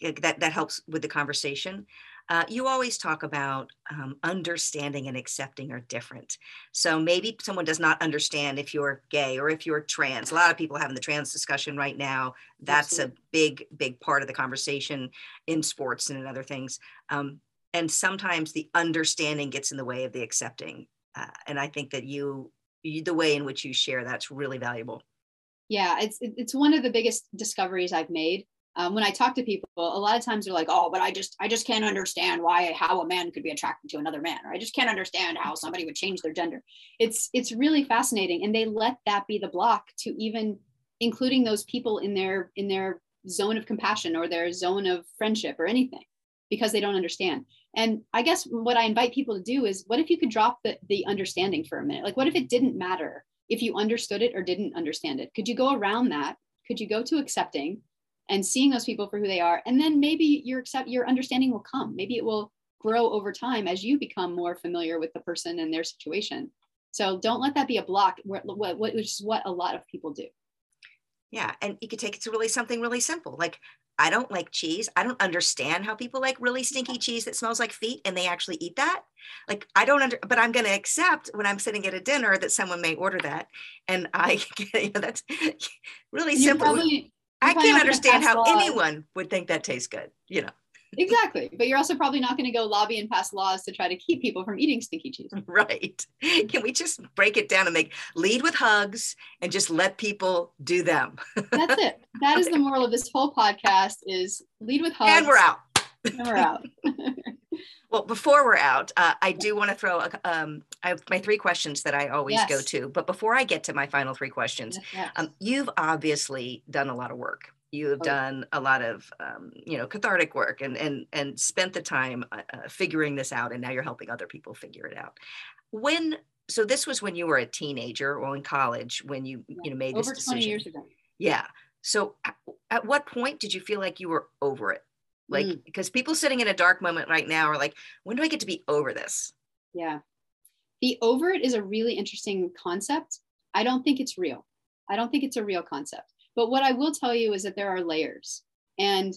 That, 0.03 0.41
that 0.41 0.53
helps 0.53 0.83
with 0.87 1.01
the 1.01 1.09
conversation. 1.09 1.87
Uh, 2.29 2.45
you 2.49 2.67
always 2.67 2.99
talk 2.99 3.23
about 3.23 3.71
um, 3.91 4.17
understanding 4.23 5.09
and 5.09 5.17
accepting 5.17 5.73
are 5.73 5.81
different. 5.81 6.39
So 6.73 6.99
maybe 6.99 7.37
someone 7.41 7.65
does 7.65 7.81
not 7.81 8.01
understand 8.03 8.59
if 8.59 8.75
you're 8.75 9.03
gay 9.11 9.39
or 9.39 9.49
if 9.49 9.67
you're 9.67 9.81
trans. 9.81 10.31
A 10.31 10.35
lot 10.35 10.51
of 10.51 10.57
people 10.57 10.79
having 10.79 10.95
the 10.95 11.01
trans 11.01 11.33
discussion 11.33 11.77
right 11.77 11.97
now. 11.97 12.35
That's 12.61 12.99
Absolutely. 12.99 13.15
a 13.15 13.21
big, 13.31 13.65
big 13.77 14.01
part 14.01 14.23
of 14.23 14.29
the 14.29 14.35
conversation 14.35 15.11
in 15.47 15.63
sports 15.63 16.11
and 16.11 16.19
in 16.19 16.27
other 16.27 16.43
things. 16.43 16.81
Um, 17.09 17.41
and 17.73 17.91
sometimes 17.91 18.53
the 18.53 18.69
understanding 18.75 19.51
gets 19.51 19.71
in 19.71 19.77
the 19.77 19.85
way 19.85 20.05
of 20.05 20.13
the 20.13 20.23
accepting. 20.23 20.87
Uh, 21.15 21.27
and 21.47 21.59
I 21.59 21.69
think 21.69 21.91
that 21.91 22.05
you 22.05 22.51
the 22.85 23.15
way 23.15 23.35
in 23.35 23.45
which 23.45 23.65
you 23.65 23.73
share 23.73 24.05
that's 24.05 24.31
really 24.31 24.59
valuable 24.59 25.03
yeah 25.69 25.97
it's 26.01 26.19
it's 26.21 26.55
one 26.55 26.75
of 26.75 26.83
the 26.83 26.91
biggest 26.91 27.27
discoveries 27.37 27.93
i've 27.93 28.11
made 28.11 28.47
um, 28.77 28.95
when 28.95 29.05
I 29.05 29.11
talk 29.11 29.37
to 29.37 29.45
people, 29.45 29.69
a 29.77 29.81
lot 29.81 30.19
of 30.19 30.25
times 30.25 30.45
they're 30.45 30.55
like, 30.55 30.67
"Oh, 30.69 30.91
but 30.91 31.01
I 31.01 31.13
just 31.13 31.37
I 31.39 31.47
just 31.47 31.67
can't 31.67 31.85
understand 31.85 32.43
why 32.43 32.73
how 32.73 33.01
a 33.01 33.07
man 33.07 33.31
could 33.31 33.45
be 33.45 33.51
attracted 33.51 33.91
to 33.91 33.99
another 33.99 34.21
man, 34.21 34.41
or 34.45 34.53
I 34.53 34.59
just 34.59 34.75
can't 34.75 34.91
understand 34.91 35.39
how 35.39 35.55
somebody 35.55 35.85
would 35.85 35.95
change 35.95 36.23
their 36.23 36.33
gender." 36.33 36.63
It's 36.99 37.31
it's 37.33 37.53
really 37.53 37.85
fascinating, 37.85 38.45
and 38.45 38.53
they 38.55 38.65
let 38.65 38.97
that 39.07 39.29
be 39.29 39.39
the 39.39 39.49
block 39.49 39.91
to 39.99 40.11
even 40.21 40.59
including 41.01 41.45
those 41.45 41.65
people 41.65 41.99
in 41.99 42.15
their 42.15 42.51
in 42.57 42.67
their 42.67 43.01
zone 43.29 43.57
of 43.57 43.67
compassion 43.67 44.17
or 44.17 44.29
their 44.29 44.51
zone 44.53 44.87
of 44.87 45.07
friendship 45.17 45.57
or 45.61 45.67
anything 45.67 46.03
because 46.51 46.73
they 46.73 46.81
don't 46.81 46.97
understand. 46.97 47.45
And 47.77 48.03
I 48.13 48.23
guess 48.23 48.45
what 48.45 48.77
I 48.77 48.85
invite 48.85 49.15
people 49.15 49.37
to 49.37 49.43
do 49.43 49.65
is, 49.67 49.85
what 49.87 49.99
if 49.99 50.11
you 50.11 50.19
could 50.19 50.31
drop 50.31 50.61
the 50.63 50.79
the 50.89 51.05
understanding 51.07 51.65
for 51.65 51.79
a 51.79 51.85
minute? 51.85 52.05
Like, 52.05 52.17
what 52.17 52.29
if 52.29 52.35
it 52.35 52.49
didn't 52.49 52.79
matter 52.79 53.25
if 53.49 53.63
you 53.63 53.77
understood 53.77 54.23
it 54.23 54.33
or 54.35 54.43
didn't 54.43 54.77
understand 54.77 55.21
it? 55.21 55.33
Could 55.35 55.49
you 55.49 55.55
go 55.55 55.75
around 55.75 56.11
that? 56.11 56.37
Could 56.67 56.81
you 56.81 56.89
go 56.89 57.03
to 57.03 57.19
accepting? 57.19 57.83
and 58.29 58.45
seeing 58.45 58.71
those 58.71 58.85
people 58.85 59.09
for 59.09 59.19
who 59.19 59.27
they 59.27 59.41
are 59.41 59.63
and 59.67 59.81
then 59.81 60.01
maybe 60.01 60.43
your 60.45 60.61
accept 60.61 60.89
your 60.89 61.09
understanding 61.09 61.51
will 61.51 61.61
come 61.61 61.95
maybe 61.95 62.17
it 62.17 62.25
will 62.25 62.53
grow 62.81 63.11
over 63.11 63.33
time 63.33 63.67
as 63.67 63.85
you 63.85 63.99
become 63.99 64.35
more 64.35 64.55
familiar 64.55 64.99
with 64.99 65.13
the 65.13 65.21
person 65.21 65.59
and 65.59 65.73
their 65.73 65.85
situation 65.85 66.51
so 66.91 67.19
don't 67.19 67.41
let 67.41 67.55
that 67.55 67.69
be 67.69 67.79
a 67.79 67.83
block 67.83 68.17
which 68.25 68.95
is 68.95 69.21
what 69.23 69.43
a 69.47 69.51
lot 69.51 69.75
of 69.75 69.87
people 69.87 70.13
do 70.13 70.27
yeah 71.35 71.53
and 71.61 71.77
you 71.81 71.89
could 71.89 71.99
take 71.99 72.15
it 72.15 72.23
to 72.23 72.31
really 72.31 72.49
something 72.49 72.81
really 72.81 73.01
simple 73.01 73.37
like 73.39 73.59
i 73.99 74.09
don't 74.09 74.31
like 74.31 74.51
cheese 74.53 74.89
i 74.97 75.03
don't 75.03 75.21
understand 75.21 75.85
how 75.85 75.95
people 75.95 76.21
like 76.21 76.41
really 76.41 76.63
stinky 76.63 76.97
cheese 76.97 77.25
that 77.25 77.35
smells 77.35 77.59
like 77.59 77.73
feet 77.73 78.01
and 78.05 78.17
they 78.17 78.27
actually 78.27 78.57
eat 78.61 78.77
that. 78.77 79.03
Like 79.49 79.67
i 79.75 79.85
don't 79.85 80.03
under 80.03 80.19
but 80.27 80.39
i'm 80.39 80.53
going 80.53 80.67
to 80.67 80.73
accept 80.73 81.31
when 81.35 81.47
i'm 81.47 81.59
sitting 81.59 81.87
at 81.87 81.95
a 81.95 82.01
dinner 82.01 82.37
that 82.37 82.53
someone 82.53 82.81
may 82.81 82.95
order 82.95 83.19
that 83.23 83.49
and 83.89 84.09
i 84.15 84.41
you 84.75 84.91
know 84.95 85.01
that's 85.01 85.23
really 86.13 86.37
simple. 86.37 86.67
probably, 86.67 87.13
I 87.45 87.53
can't 87.55 87.81
understand 87.81 88.25
how 88.25 88.43
anyone 88.45 89.05
would 89.15 89.29
think 89.29 89.49
that 89.49 89.65
tastes 89.65 89.89
good, 89.89 90.11
you 90.29 90.43
know. 90.43 90.51
Exactly. 90.99 91.51
But 91.57 91.69
you're 91.69 91.79
also 91.79 91.95
probably 91.95 92.21
not 92.21 92.37
going 92.37 92.47
to 92.47 92.57
go 92.57 92.65
lobby 92.65 92.99
and 92.99 93.09
pass 93.09 93.33
laws 93.33 93.63
to 93.65 93.73
try 93.73 93.89
to 93.89 93.97
keep 93.97 94.23
people 94.23 94.45
from 94.45 94.59
eating 94.59 94.81
stinky 94.81 95.11
cheese. 95.11 95.33
Right. 95.47 96.05
Can 96.49 96.63
we 96.63 96.73
just 96.73 97.01
break 97.15 97.37
it 97.37 97.49
down 97.49 97.67
and 97.67 97.75
make 97.75 97.93
lead 98.17 98.43
with 98.43 98.55
hugs 98.55 99.15
and 99.41 99.53
just 99.53 99.71
let 99.71 99.99
people 99.99 100.53
do 100.63 100.83
them? 100.83 101.17
That's 101.37 101.81
it. 101.81 102.01
That 102.21 102.39
is 102.39 102.49
the 102.49 102.59
moral 102.59 102.85
of 102.85 102.91
this 102.93 103.11
whole 103.13 103.35
podcast 103.35 103.97
is 104.07 104.43
lead 104.61 104.83
with 104.83 104.93
hugs. 104.95 105.11
And 105.13 105.27
we're 105.27 105.37
out. 105.37 105.59
And 106.05 106.27
we're 106.27 106.37
out. 106.37 106.65
well, 107.91 108.03
before 108.03 108.45
we're 108.45 108.57
out, 108.57 108.93
uh, 108.97 109.15
I 109.21 109.33
do 109.33 109.57
want 109.57 109.71
to 109.71 109.77
throw 109.77 110.01
a, 110.01 110.11
um, 110.25 110.63
I 110.83 110.89
have 110.89 111.03
my 111.11 111.19
three 111.19 111.37
questions 111.37 111.83
that 111.83 111.95
I 111.95 112.09
always 112.09 112.35
yes. 112.35 112.49
go 112.49 112.61
to. 112.61 112.89
But 112.89 113.07
before 113.07 113.35
I 113.35 113.45
get 113.45 113.65
to 113.65 113.75
my 113.75 113.87
final 113.87 114.15
three 114.15 114.31
questions, 114.31 114.79
yes. 114.93 115.11
um, 115.17 115.33
you've 115.41 115.71
obviously 115.77 116.63
done 116.71 116.89
a 116.89 116.95
lot 116.95 117.11
of 117.11 117.19
work. 117.19 117.54
You 117.75 117.89
have 117.91 118.01
oh. 118.03 118.05
done 118.05 118.47
a 118.53 118.61
lot 118.61 118.83
of, 118.83 119.11
um, 119.21 119.53
you 119.55 119.79
know, 119.79 119.87
cathartic 119.87 120.35
work 120.35 120.61
and 120.61 120.77
and 120.77 121.07
and 121.13 121.39
spent 121.39 121.73
the 121.73 121.83
time 121.83 122.25
uh, 122.33 122.43
uh, 122.53 122.69
figuring 122.69 123.15
this 123.15 123.33
out, 123.33 123.53
and 123.53 123.61
now 123.61 123.71
you're 123.71 123.83
helping 123.83 124.11
other 124.11 124.27
people 124.27 124.55
figure 124.55 124.87
it 124.87 124.97
out. 124.97 125.19
When 125.71 126.17
so 126.49 126.65
this 126.65 126.87
was 126.87 127.03
when 127.03 127.15
you 127.17 127.27
were 127.27 127.39
a 127.39 127.47
teenager 127.47 128.17
or 128.19 128.37
in 128.37 128.43
college 128.43 129.03
when 129.05 129.25
you 129.25 129.45
you 129.49 129.71
know 129.71 129.77
made 129.77 129.95
over 129.95 130.11
this 130.11 130.19
decision. 130.19 130.35
20 130.35 130.47
years 130.47 130.67
ago. 130.67 130.87
Yeah. 131.19 131.47
So 131.83 132.15
at, 132.25 132.37
at 132.71 132.85
what 132.87 133.07
point 133.07 133.41
did 133.41 133.53
you 133.53 133.61
feel 133.61 133.81
like 133.81 134.01
you 134.01 134.09
were 134.09 134.29
over 134.41 134.73
it? 134.73 134.83
Like 135.29 135.47
mm. 135.47 135.65
because 135.65 135.91
people 135.91 136.15
sitting 136.15 136.41
in 136.41 136.49
a 136.49 136.55
dark 136.55 136.81
moment 136.81 137.09
right 137.09 137.27
now 137.27 137.49
are 137.49 137.59
like, 137.59 137.75
when 138.05 138.17
do 138.17 138.23
I 138.23 138.29
get 138.29 138.41
to 138.41 138.47
be 138.47 138.63
over 138.69 138.93
this? 138.93 139.33
Yeah 139.75 140.01
the 140.85 140.99
overt 141.01 141.41
is 141.41 141.55
a 141.55 141.63
really 141.63 141.95
interesting 141.95 142.51
concept. 142.63 143.21
I 143.55 143.65
don't 143.65 143.83
think 143.83 144.01
it's 144.01 144.19
real. 144.19 144.45
I 144.91 144.97
don't 144.97 145.11
think 145.11 145.25
it's 145.25 145.39
a 145.39 145.43
real 145.43 145.63
concept. 145.63 146.13
But 146.37 146.51
what 146.51 146.63
I 146.63 146.73
will 146.73 146.93
tell 146.93 147.15
you 147.15 147.33
is 147.33 147.43
that 147.45 147.57
there 147.57 147.71
are 147.71 147.81
layers, 147.81 148.43
and 148.79 149.15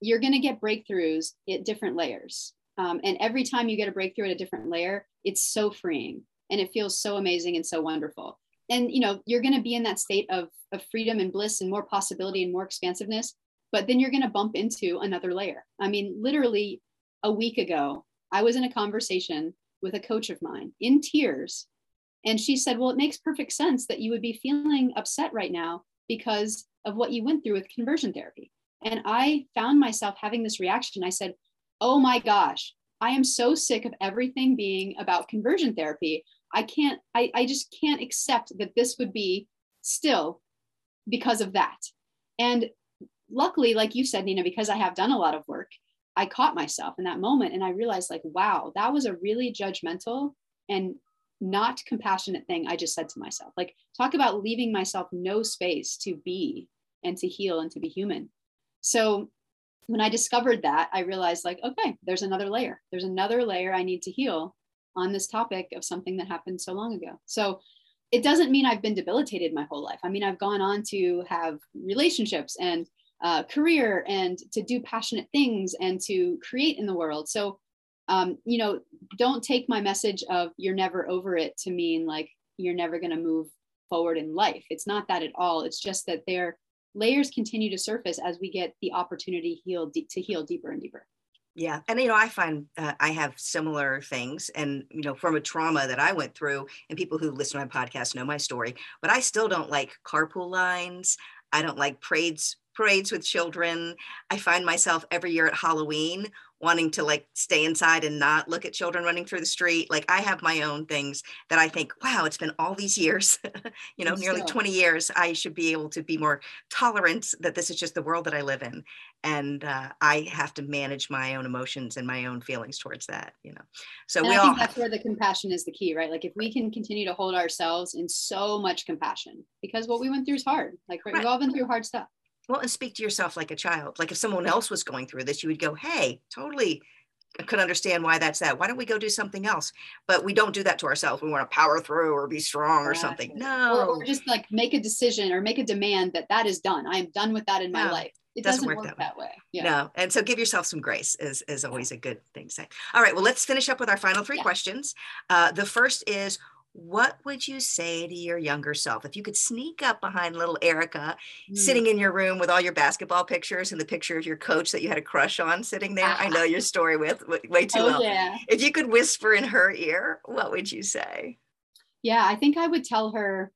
you're 0.00 0.20
going 0.20 0.32
to 0.32 0.38
get 0.38 0.60
breakthroughs 0.60 1.32
at 1.48 1.64
different 1.64 1.96
layers. 1.96 2.52
Um, 2.76 3.00
and 3.04 3.16
every 3.20 3.44
time 3.44 3.68
you 3.68 3.76
get 3.76 3.88
a 3.88 3.92
breakthrough 3.92 4.26
at 4.26 4.32
a 4.32 4.38
different 4.38 4.68
layer, 4.68 5.06
it's 5.24 5.42
so 5.42 5.70
freeing 5.70 6.22
and 6.50 6.60
it 6.60 6.72
feels 6.72 7.00
so 7.00 7.16
amazing 7.16 7.56
and 7.56 7.64
so 7.64 7.80
wonderful. 7.80 8.38
And 8.70 8.90
you 8.90 9.00
know, 9.00 9.20
you're 9.26 9.42
going 9.42 9.54
to 9.54 9.62
be 9.62 9.74
in 9.74 9.82
that 9.84 9.98
state 9.98 10.26
of, 10.30 10.48
of 10.72 10.82
freedom 10.90 11.20
and 11.20 11.32
bliss 11.32 11.60
and 11.60 11.70
more 11.70 11.84
possibility 11.84 12.42
and 12.42 12.52
more 12.52 12.64
expansiveness. 12.64 13.34
But 13.72 13.86
then 13.86 13.98
you're 13.98 14.10
going 14.10 14.22
to 14.22 14.28
bump 14.28 14.54
into 14.54 14.98
another 15.00 15.32
layer. 15.32 15.64
I 15.80 15.88
mean, 15.88 16.16
literally 16.20 16.80
a 17.22 17.32
week 17.32 17.58
ago, 17.58 18.04
I 18.32 18.42
was 18.42 18.56
in 18.56 18.64
a 18.64 18.72
conversation 18.72 19.54
with 19.82 19.94
a 19.94 20.00
coach 20.00 20.30
of 20.30 20.42
mine 20.42 20.72
in 20.80 21.00
tears. 21.00 21.66
And 22.24 22.40
she 22.40 22.56
said, 22.56 22.78
Well, 22.78 22.90
it 22.90 22.96
makes 22.96 23.18
perfect 23.18 23.52
sense 23.52 23.86
that 23.86 24.00
you 24.00 24.10
would 24.10 24.22
be 24.22 24.40
feeling 24.42 24.92
upset 24.96 25.32
right 25.32 25.52
now 25.52 25.82
because 26.08 26.66
of 26.84 26.96
what 26.96 27.12
you 27.12 27.24
went 27.24 27.42
through 27.42 27.54
with 27.54 27.68
conversion 27.74 28.12
therapy. 28.12 28.50
And 28.84 29.00
I 29.04 29.46
found 29.54 29.80
myself 29.80 30.16
having 30.20 30.42
this 30.42 30.60
reaction. 30.60 31.02
I 31.02 31.10
said, 31.10 31.34
Oh 31.80 31.98
my 31.98 32.18
gosh, 32.18 32.74
I 33.00 33.10
am 33.10 33.24
so 33.24 33.54
sick 33.54 33.84
of 33.84 33.94
everything 34.00 34.56
being 34.56 34.94
about 34.98 35.28
conversion 35.28 35.74
therapy. 35.74 36.24
I 36.52 36.62
can't, 36.62 37.00
I, 37.14 37.30
I 37.34 37.46
just 37.46 37.76
can't 37.80 38.00
accept 38.00 38.52
that 38.58 38.72
this 38.76 38.96
would 38.98 39.12
be 39.12 39.48
still 39.82 40.40
because 41.08 41.40
of 41.40 41.54
that. 41.54 41.76
And 42.38 42.70
luckily, 43.30 43.74
like 43.74 43.94
you 43.94 44.04
said, 44.04 44.24
Nina, 44.24 44.42
because 44.42 44.68
I 44.68 44.76
have 44.76 44.94
done 44.94 45.10
a 45.10 45.18
lot 45.18 45.34
of 45.34 45.46
work, 45.48 45.70
I 46.16 46.26
caught 46.26 46.54
myself 46.54 46.94
in 46.98 47.04
that 47.04 47.20
moment 47.20 47.54
and 47.54 47.64
I 47.64 47.70
realized, 47.70 48.08
like, 48.08 48.22
wow, 48.24 48.72
that 48.76 48.92
was 48.92 49.04
a 49.04 49.16
really 49.16 49.52
judgmental 49.52 50.34
and 50.68 50.94
not 51.44 51.84
compassionate 51.86 52.46
thing 52.46 52.66
I 52.66 52.76
just 52.76 52.94
said 52.94 53.08
to 53.10 53.20
myself. 53.20 53.52
Like, 53.56 53.74
talk 53.96 54.14
about 54.14 54.42
leaving 54.42 54.72
myself 54.72 55.08
no 55.12 55.42
space 55.42 55.96
to 55.98 56.16
be 56.24 56.68
and 57.04 57.16
to 57.18 57.28
heal 57.28 57.60
and 57.60 57.70
to 57.72 57.80
be 57.80 57.88
human. 57.88 58.30
So, 58.80 59.30
when 59.86 60.00
I 60.00 60.08
discovered 60.08 60.62
that, 60.62 60.88
I 60.94 61.00
realized, 61.00 61.44
like, 61.44 61.60
okay, 61.62 61.96
there's 62.02 62.22
another 62.22 62.48
layer. 62.48 62.80
There's 62.90 63.04
another 63.04 63.44
layer 63.44 63.74
I 63.74 63.82
need 63.82 64.02
to 64.02 64.10
heal 64.10 64.56
on 64.96 65.12
this 65.12 65.26
topic 65.26 65.68
of 65.74 65.84
something 65.84 66.16
that 66.16 66.28
happened 66.28 66.60
so 66.60 66.72
long 66.72 66.94
ago. 66.94 67.20
So, 67.26 67.60
it 68.10 68.22
doesn't 68.22 68.50
mean 68.50 68.64
I've 68.64 68.82
been 68.82 68.94
debilitated 68.94 69.52
my 69.52 69.66
whole 69.70 69.82
life. 69.82 69.98
I 70.04 70.08
mean, 70.08 70.22
I've 70.22 70.38
gone 70.38 70.60
on 70.60 70.82
to 70.90 71.24
have 71.28 71.58
relationships 71.74 72.56
and 72.60 72.86
uh, 73.22 73.42
career 73.42 74.04
and 74.08 74.38
to 74.52 74.62
do 74.62 74.80
passionate 74.80 75.26
things 75.32 75.74
and 75.80 76.00
to 76.02 76.38
create 76.48 76.78
in 76.78 76.86
the 76.86 76.94
world. 76.94 77.28
So, 77.28 77.58
um, 78.08 78.38
you 78.44 78.58
know, 78.58 78.80
don't 79.18 79.42
take 79.42 79.68
my 79.68 79.80
message 79.80 80.22
of 80.30 80.50
you're 80.56 80.74
never 80.74 81.08
over 81.08 81.36
it 81.36 81.56
to 81.58 81.70
mean 81.70 82.06
like 82.06 82.30
you're 82.56 82.74
never 82.74 82.98
going 82.98 83.10
to 83.10 83.16
move 83.16 83.48
forward 83.88 84.18
in 84.18 84.34
life. 84.34 84.64
It's 84.70 84.86
not 84.86 85.08
that 85.08 85.22
at 85.22 85.32
all. 85.34 85.62
It's 85.62 85.80
just 85.80 86.06
that 86.06 86.22
their 86.26 86.58
layers 86.94 87.30
continue 87.30 87.70
to 87.70 87.78
surface 87.78 88.18
as 88.24 88.38
we 88.40 88.50
get 88.50 88.74
the 88.80 88.92
opportunity 88.92 89.60
heal 89.64 89.90
to 89.90 90.20
heal 90.20 90.44
deeper 90.44 90.70
and 90.70 90.80
deeper. 90.80 91.06
Yeah. 91.56 91.80
And, 91.86 92.00
you 92.00 92.08
know, 92.08 92.16
I 92.16 92.28
find 92.28 92.66
uh, 92.76 92.94
I 92.98 93.10
have 93.10 93.34
similar 93.36 94.00
things. 94.00 94.50
And, 94.56 94.84
you 94.90 95.02
know, 95.02 95.14
from 95.14 95.36
a 95.36 95.40
trauma 95.40 95.86
that 95.86 96.00
I 96.00 96.12
went 96.12 96.34
through, 96.34 96.66
and 96.90 96.98
people 96.98 97.16
who 97.16 97.30
listen 97.30 97.60
to 97.60 97.66
my 97.66 97.86
podcast 97.86 98.16
know 98.16 98.24
my 98.24 98.38
story, 98.38 98.74
but 99.00 99.10
I 99.10 99.20
still 99.20 99.46
don't 99.46 99.70
like 99.70 99.92
carpool 100.04 100.50
lines. 100.50 101.16
I 101.52 101.62
don't 101.62 101.78
like 101.78 102.00
parades 102.00 102.56
parades 102.74 103.12
with 103.12 103.24
children. 103.24 103.94
I 104.30 104.36
find 104.36 104.66
myself 104.66 105.04
every 105.12 105.30
year 105.30 105.46
at 105.46 105.54
Halloween 105.54 106.26
wanting 106.64 106.90
to 106.92 107.04
like 107.04 107.28
stay 107.34 107.64
inside 107.64 108.02
and 108.02 108.18
not 108.18 108.48
look 108.48 108.64
at 108.64 108.72
children 108.72 109.04
running 109.04 109.24
through 109.24 109.40
the 109.40 109.46
street. 109.46 109.90
Like 109.90 110.04
I 110.08 110.20
have 110.22 110.42
my 110.42 110.62
own 110.62 110.86
things 110.86 111.22
that 111.50 111.58
I 111.58 111.68
think, 111.68 111.92
wow, 112.02 112.24
it's 112.24 112.38
been 112.38 112.52
all 112.58 112.74
these 112.74 112.98
years, 112.98 113.38
you 113.96 114.04
know, 114.04 114.14
nearly 114.14 114.42
20 114.42 114.70
years. 114.70 115.10
I 115.14 115.34
should 115.34 115.54
be 115.54 115.72
able 115.72 115.90
to 115.90 116.02
be 116.02 116.16
more 116.16 116.40
tolerant 116.70 117.34
that 117.40 117.54
this 117.54 117.70
is 117.70 117.76
just 117.76 117.94
the 117.94 118.02
world 118.02 118.24
that 118.24 118.34
I 118.34 118.40
live 118.40 118.62
in. 118.62 118.82
And 119.22 119.62
uh, 119.64 119.90
I 120.00 120.28
have 120.32 120.52
to 120.54 120.62
manage 120.62 121.08
my 121.10 121.36
own 121.36 121.46
emotions 121.46 121.96
and 121.96 122.06
my 122.06 122.26
own 122.26 122.40
feelings 122.40 122.78
towards 122.78 123.06
that, 123.06 123.34
you 123.42 123.52
know. 123.52 123.62
So 124.08 124.20
and 124.20 124.28
we 124.28 124.34
I 124.34 124.38
all 124.38 124.46
think 124.46 124.58
that's 124.58 124.76
where 124.76 124.90
the 124.90 124.98
compassion 124.98 125.52
is 125.52 125.64
the 125.64 125.72
key, 125.72 125.94
right? 125.94 126.10
Like 126.10 126.24
if 126.24 126.32
we 126.34 126.52
can 126.52 126.70
continue 126.70 127.06
to 127.06 127.14
hold 127.14 127.34
ourselves 127.34 127.94
in 127.94 128.08
so 128.08 128.58
much 128.58 128.86
compassion, 128.86 129.44
because 129.62 129.86
what 129.86 130.00
we 130.00 130.10
went 130.10 130.26
through 130.26 130.36
is 130.36 130.44
hard. 130.44 130.72
Like 130.88 131.04
right. 131.04 131.14
we've 131.14 131.26
all 131.26 131.38
been 131.38 131.52
through 131.52 131.66
hard 131.66 131.84
stuff 131.84 132.08
well 132.48 132.60
and 132.60 132.70
speak 132.70 132.94
to 132.94 133.02
yourself 133.02 133.36
like 133.36 133.50
a 133.50 133.56
child 133.56 133.98
like 133.98 134.10
if 134.10 134.16
someone 134.16 134.46
else 134.46 134.70
was 134.70 134.82
going 134.82 135.06
through 135.06 135.24
this 135.24 135.42
you 135.42 135.48
would 135.48 135.58
go 135.58 135.74
hey 135.74 136.20
totally 136.34 136.82
I 137.38 137.42
could 137.42 137.58
understand 137.58 138.04
why 138.04 138.18
that's 138.18 138.38
that. 138.38 138.58
Why 138.58 138.68
don't 138.68 138.76
we 138.76 138.84
go 138.84 138.98
do 138.98 139.08
something 139.08 139.46
else? 139.46 139.72
But 140.06 140.24
we 140.24 140.32
don't 140.32 140.54
do 140.54 140.62
that 140.62 140.78
to 140.80 140.86
ourselves. 140.86 141.22
We 141.22 141.30
want 141.30 141.48
to 141.50 141.54
power 141.54 141.80
through 141.80 142.12
or 142.12 142.28
be 142.28 142.38
strong 142.38 142.84
or 142.84 142.94
something. 142.94 143.32
No. 143.34 143.76
Or, 143.76 143.86
or, 143.86 144.04
just 144.04 144.26
like 144.28 144.46
make 144.50 144.72
a 144.72 144.80
decision 144.80 145.32
or 145.32 145.40
make 145.40 145.58
a 145.58 145.64
demand 145.64 146.12
that 146.12 146.28
that 146.28 146.46
is 146.46 146.60
done. 146.60 146.86
I 146.86 146.98
am 146.98 147.10
done 147.12 147.32
with 147.32 147.44
that 147.46 147.62
in 147.62 147.72
my 147.72 147.86
no, 147.86 147.92
life. 147.92 148.12
It 148.36 148.44
doesn't, 148.44 148.62
doesn't 148.62 148.66
work, 148.66 148.86
work, 148.86 148.98
that 148.98 149.16
way. 149.16 149.24
way. 149.26 149.32
Yeah. 149.52 149.64
No. 149.64 149.90
And 149.96 150.12
so 150.12 150.22
give 150.22 150.38
yourself 150.38 150.66
some 150.66 150.80
grace 150.80 151.16
is, 151.16 151.42
is 151.48 151.64
always 151.64 151.90
a 151.90 151.96
good 151.96 152.20
thing 152.34 152.48
to 152.48 152.54
say. 152.54 152.68
All 152.92 153.02
right. 153.02 153.14
Well, 153.14 153.24
let's 153.24 153.44
finish 153.44 153.68
up 153.68 153.80
with 153.80 153.88
our 153.88 153.96
final 153.96 154.24
three 154.24 154.36
yeah. 154.36 154.42
questions. 154.42 154.94
Uh, 155.28 155.50
the 155.50 155.66
first 155.66 156.08
is 156.08 156.38
what 156.74 157.18
would 157.24 157.46
you 157.46 157.60
say 157.60 158.06
to 158.06 158.14
your 158.14 158.36
younger 158.36 158.74
self 158.74 159.04
if 159.04 159.14
you 159.14 159.22
could 159.22 159.36
sneak 159.36 159.80
up 159.80 160.00
behind 160.00 160.34
little 160.34 160.58
Erica 160.60 161.16
mm. 161.50 161.56
sitting 161.56 161.86
in 161.86 161.98
your 161.98 162.12
room 162.12 162.38
with 162.38 162.50
all 162.50 162.60
your 162.60 162.72
basketball 162.72 163.24
pictures 163.24 163.70
and 163.70 163.80
the 163.80 163.86
picture 163.86 164.18
of 164.18 164.26
your 164.26 164.36
coach 164.36 164.72
that 164.72 164.82
you 164.82 164.88
had 164.88 164.98
a 164.98 165.02
crush 165.02 165.38
on 165.38 165.62
sitting 165.62 165.94
there? 165.94 166.14
I 166.18 166.28
know 166.28 166.42
your 166.42 166.60
story 166.60 166.96
with 166.96 167.22
way 167.48 167.64
too 167.64 167.78
oh, 167.78 167.86
well. 167.86 168.02
Yeah. 168.02 168.36
If 168.48 168.60
you 168.60 168.72
could 168.72 168.90
whisper 168.90 169.32
in 169.32 169.44
her 169.44 169.70
ear, 169.70 170.20
what 170.24 170.50
would 170.50 170.70
you 170.70 170.82
say? 170.82 171.38
Yeah, 172.02 172.26
I 172.26 172.34
think 172.34 172.58
I 172.58 172.66
would 172.66 172.84
tell 172.84 173.12
her 173.12 173.52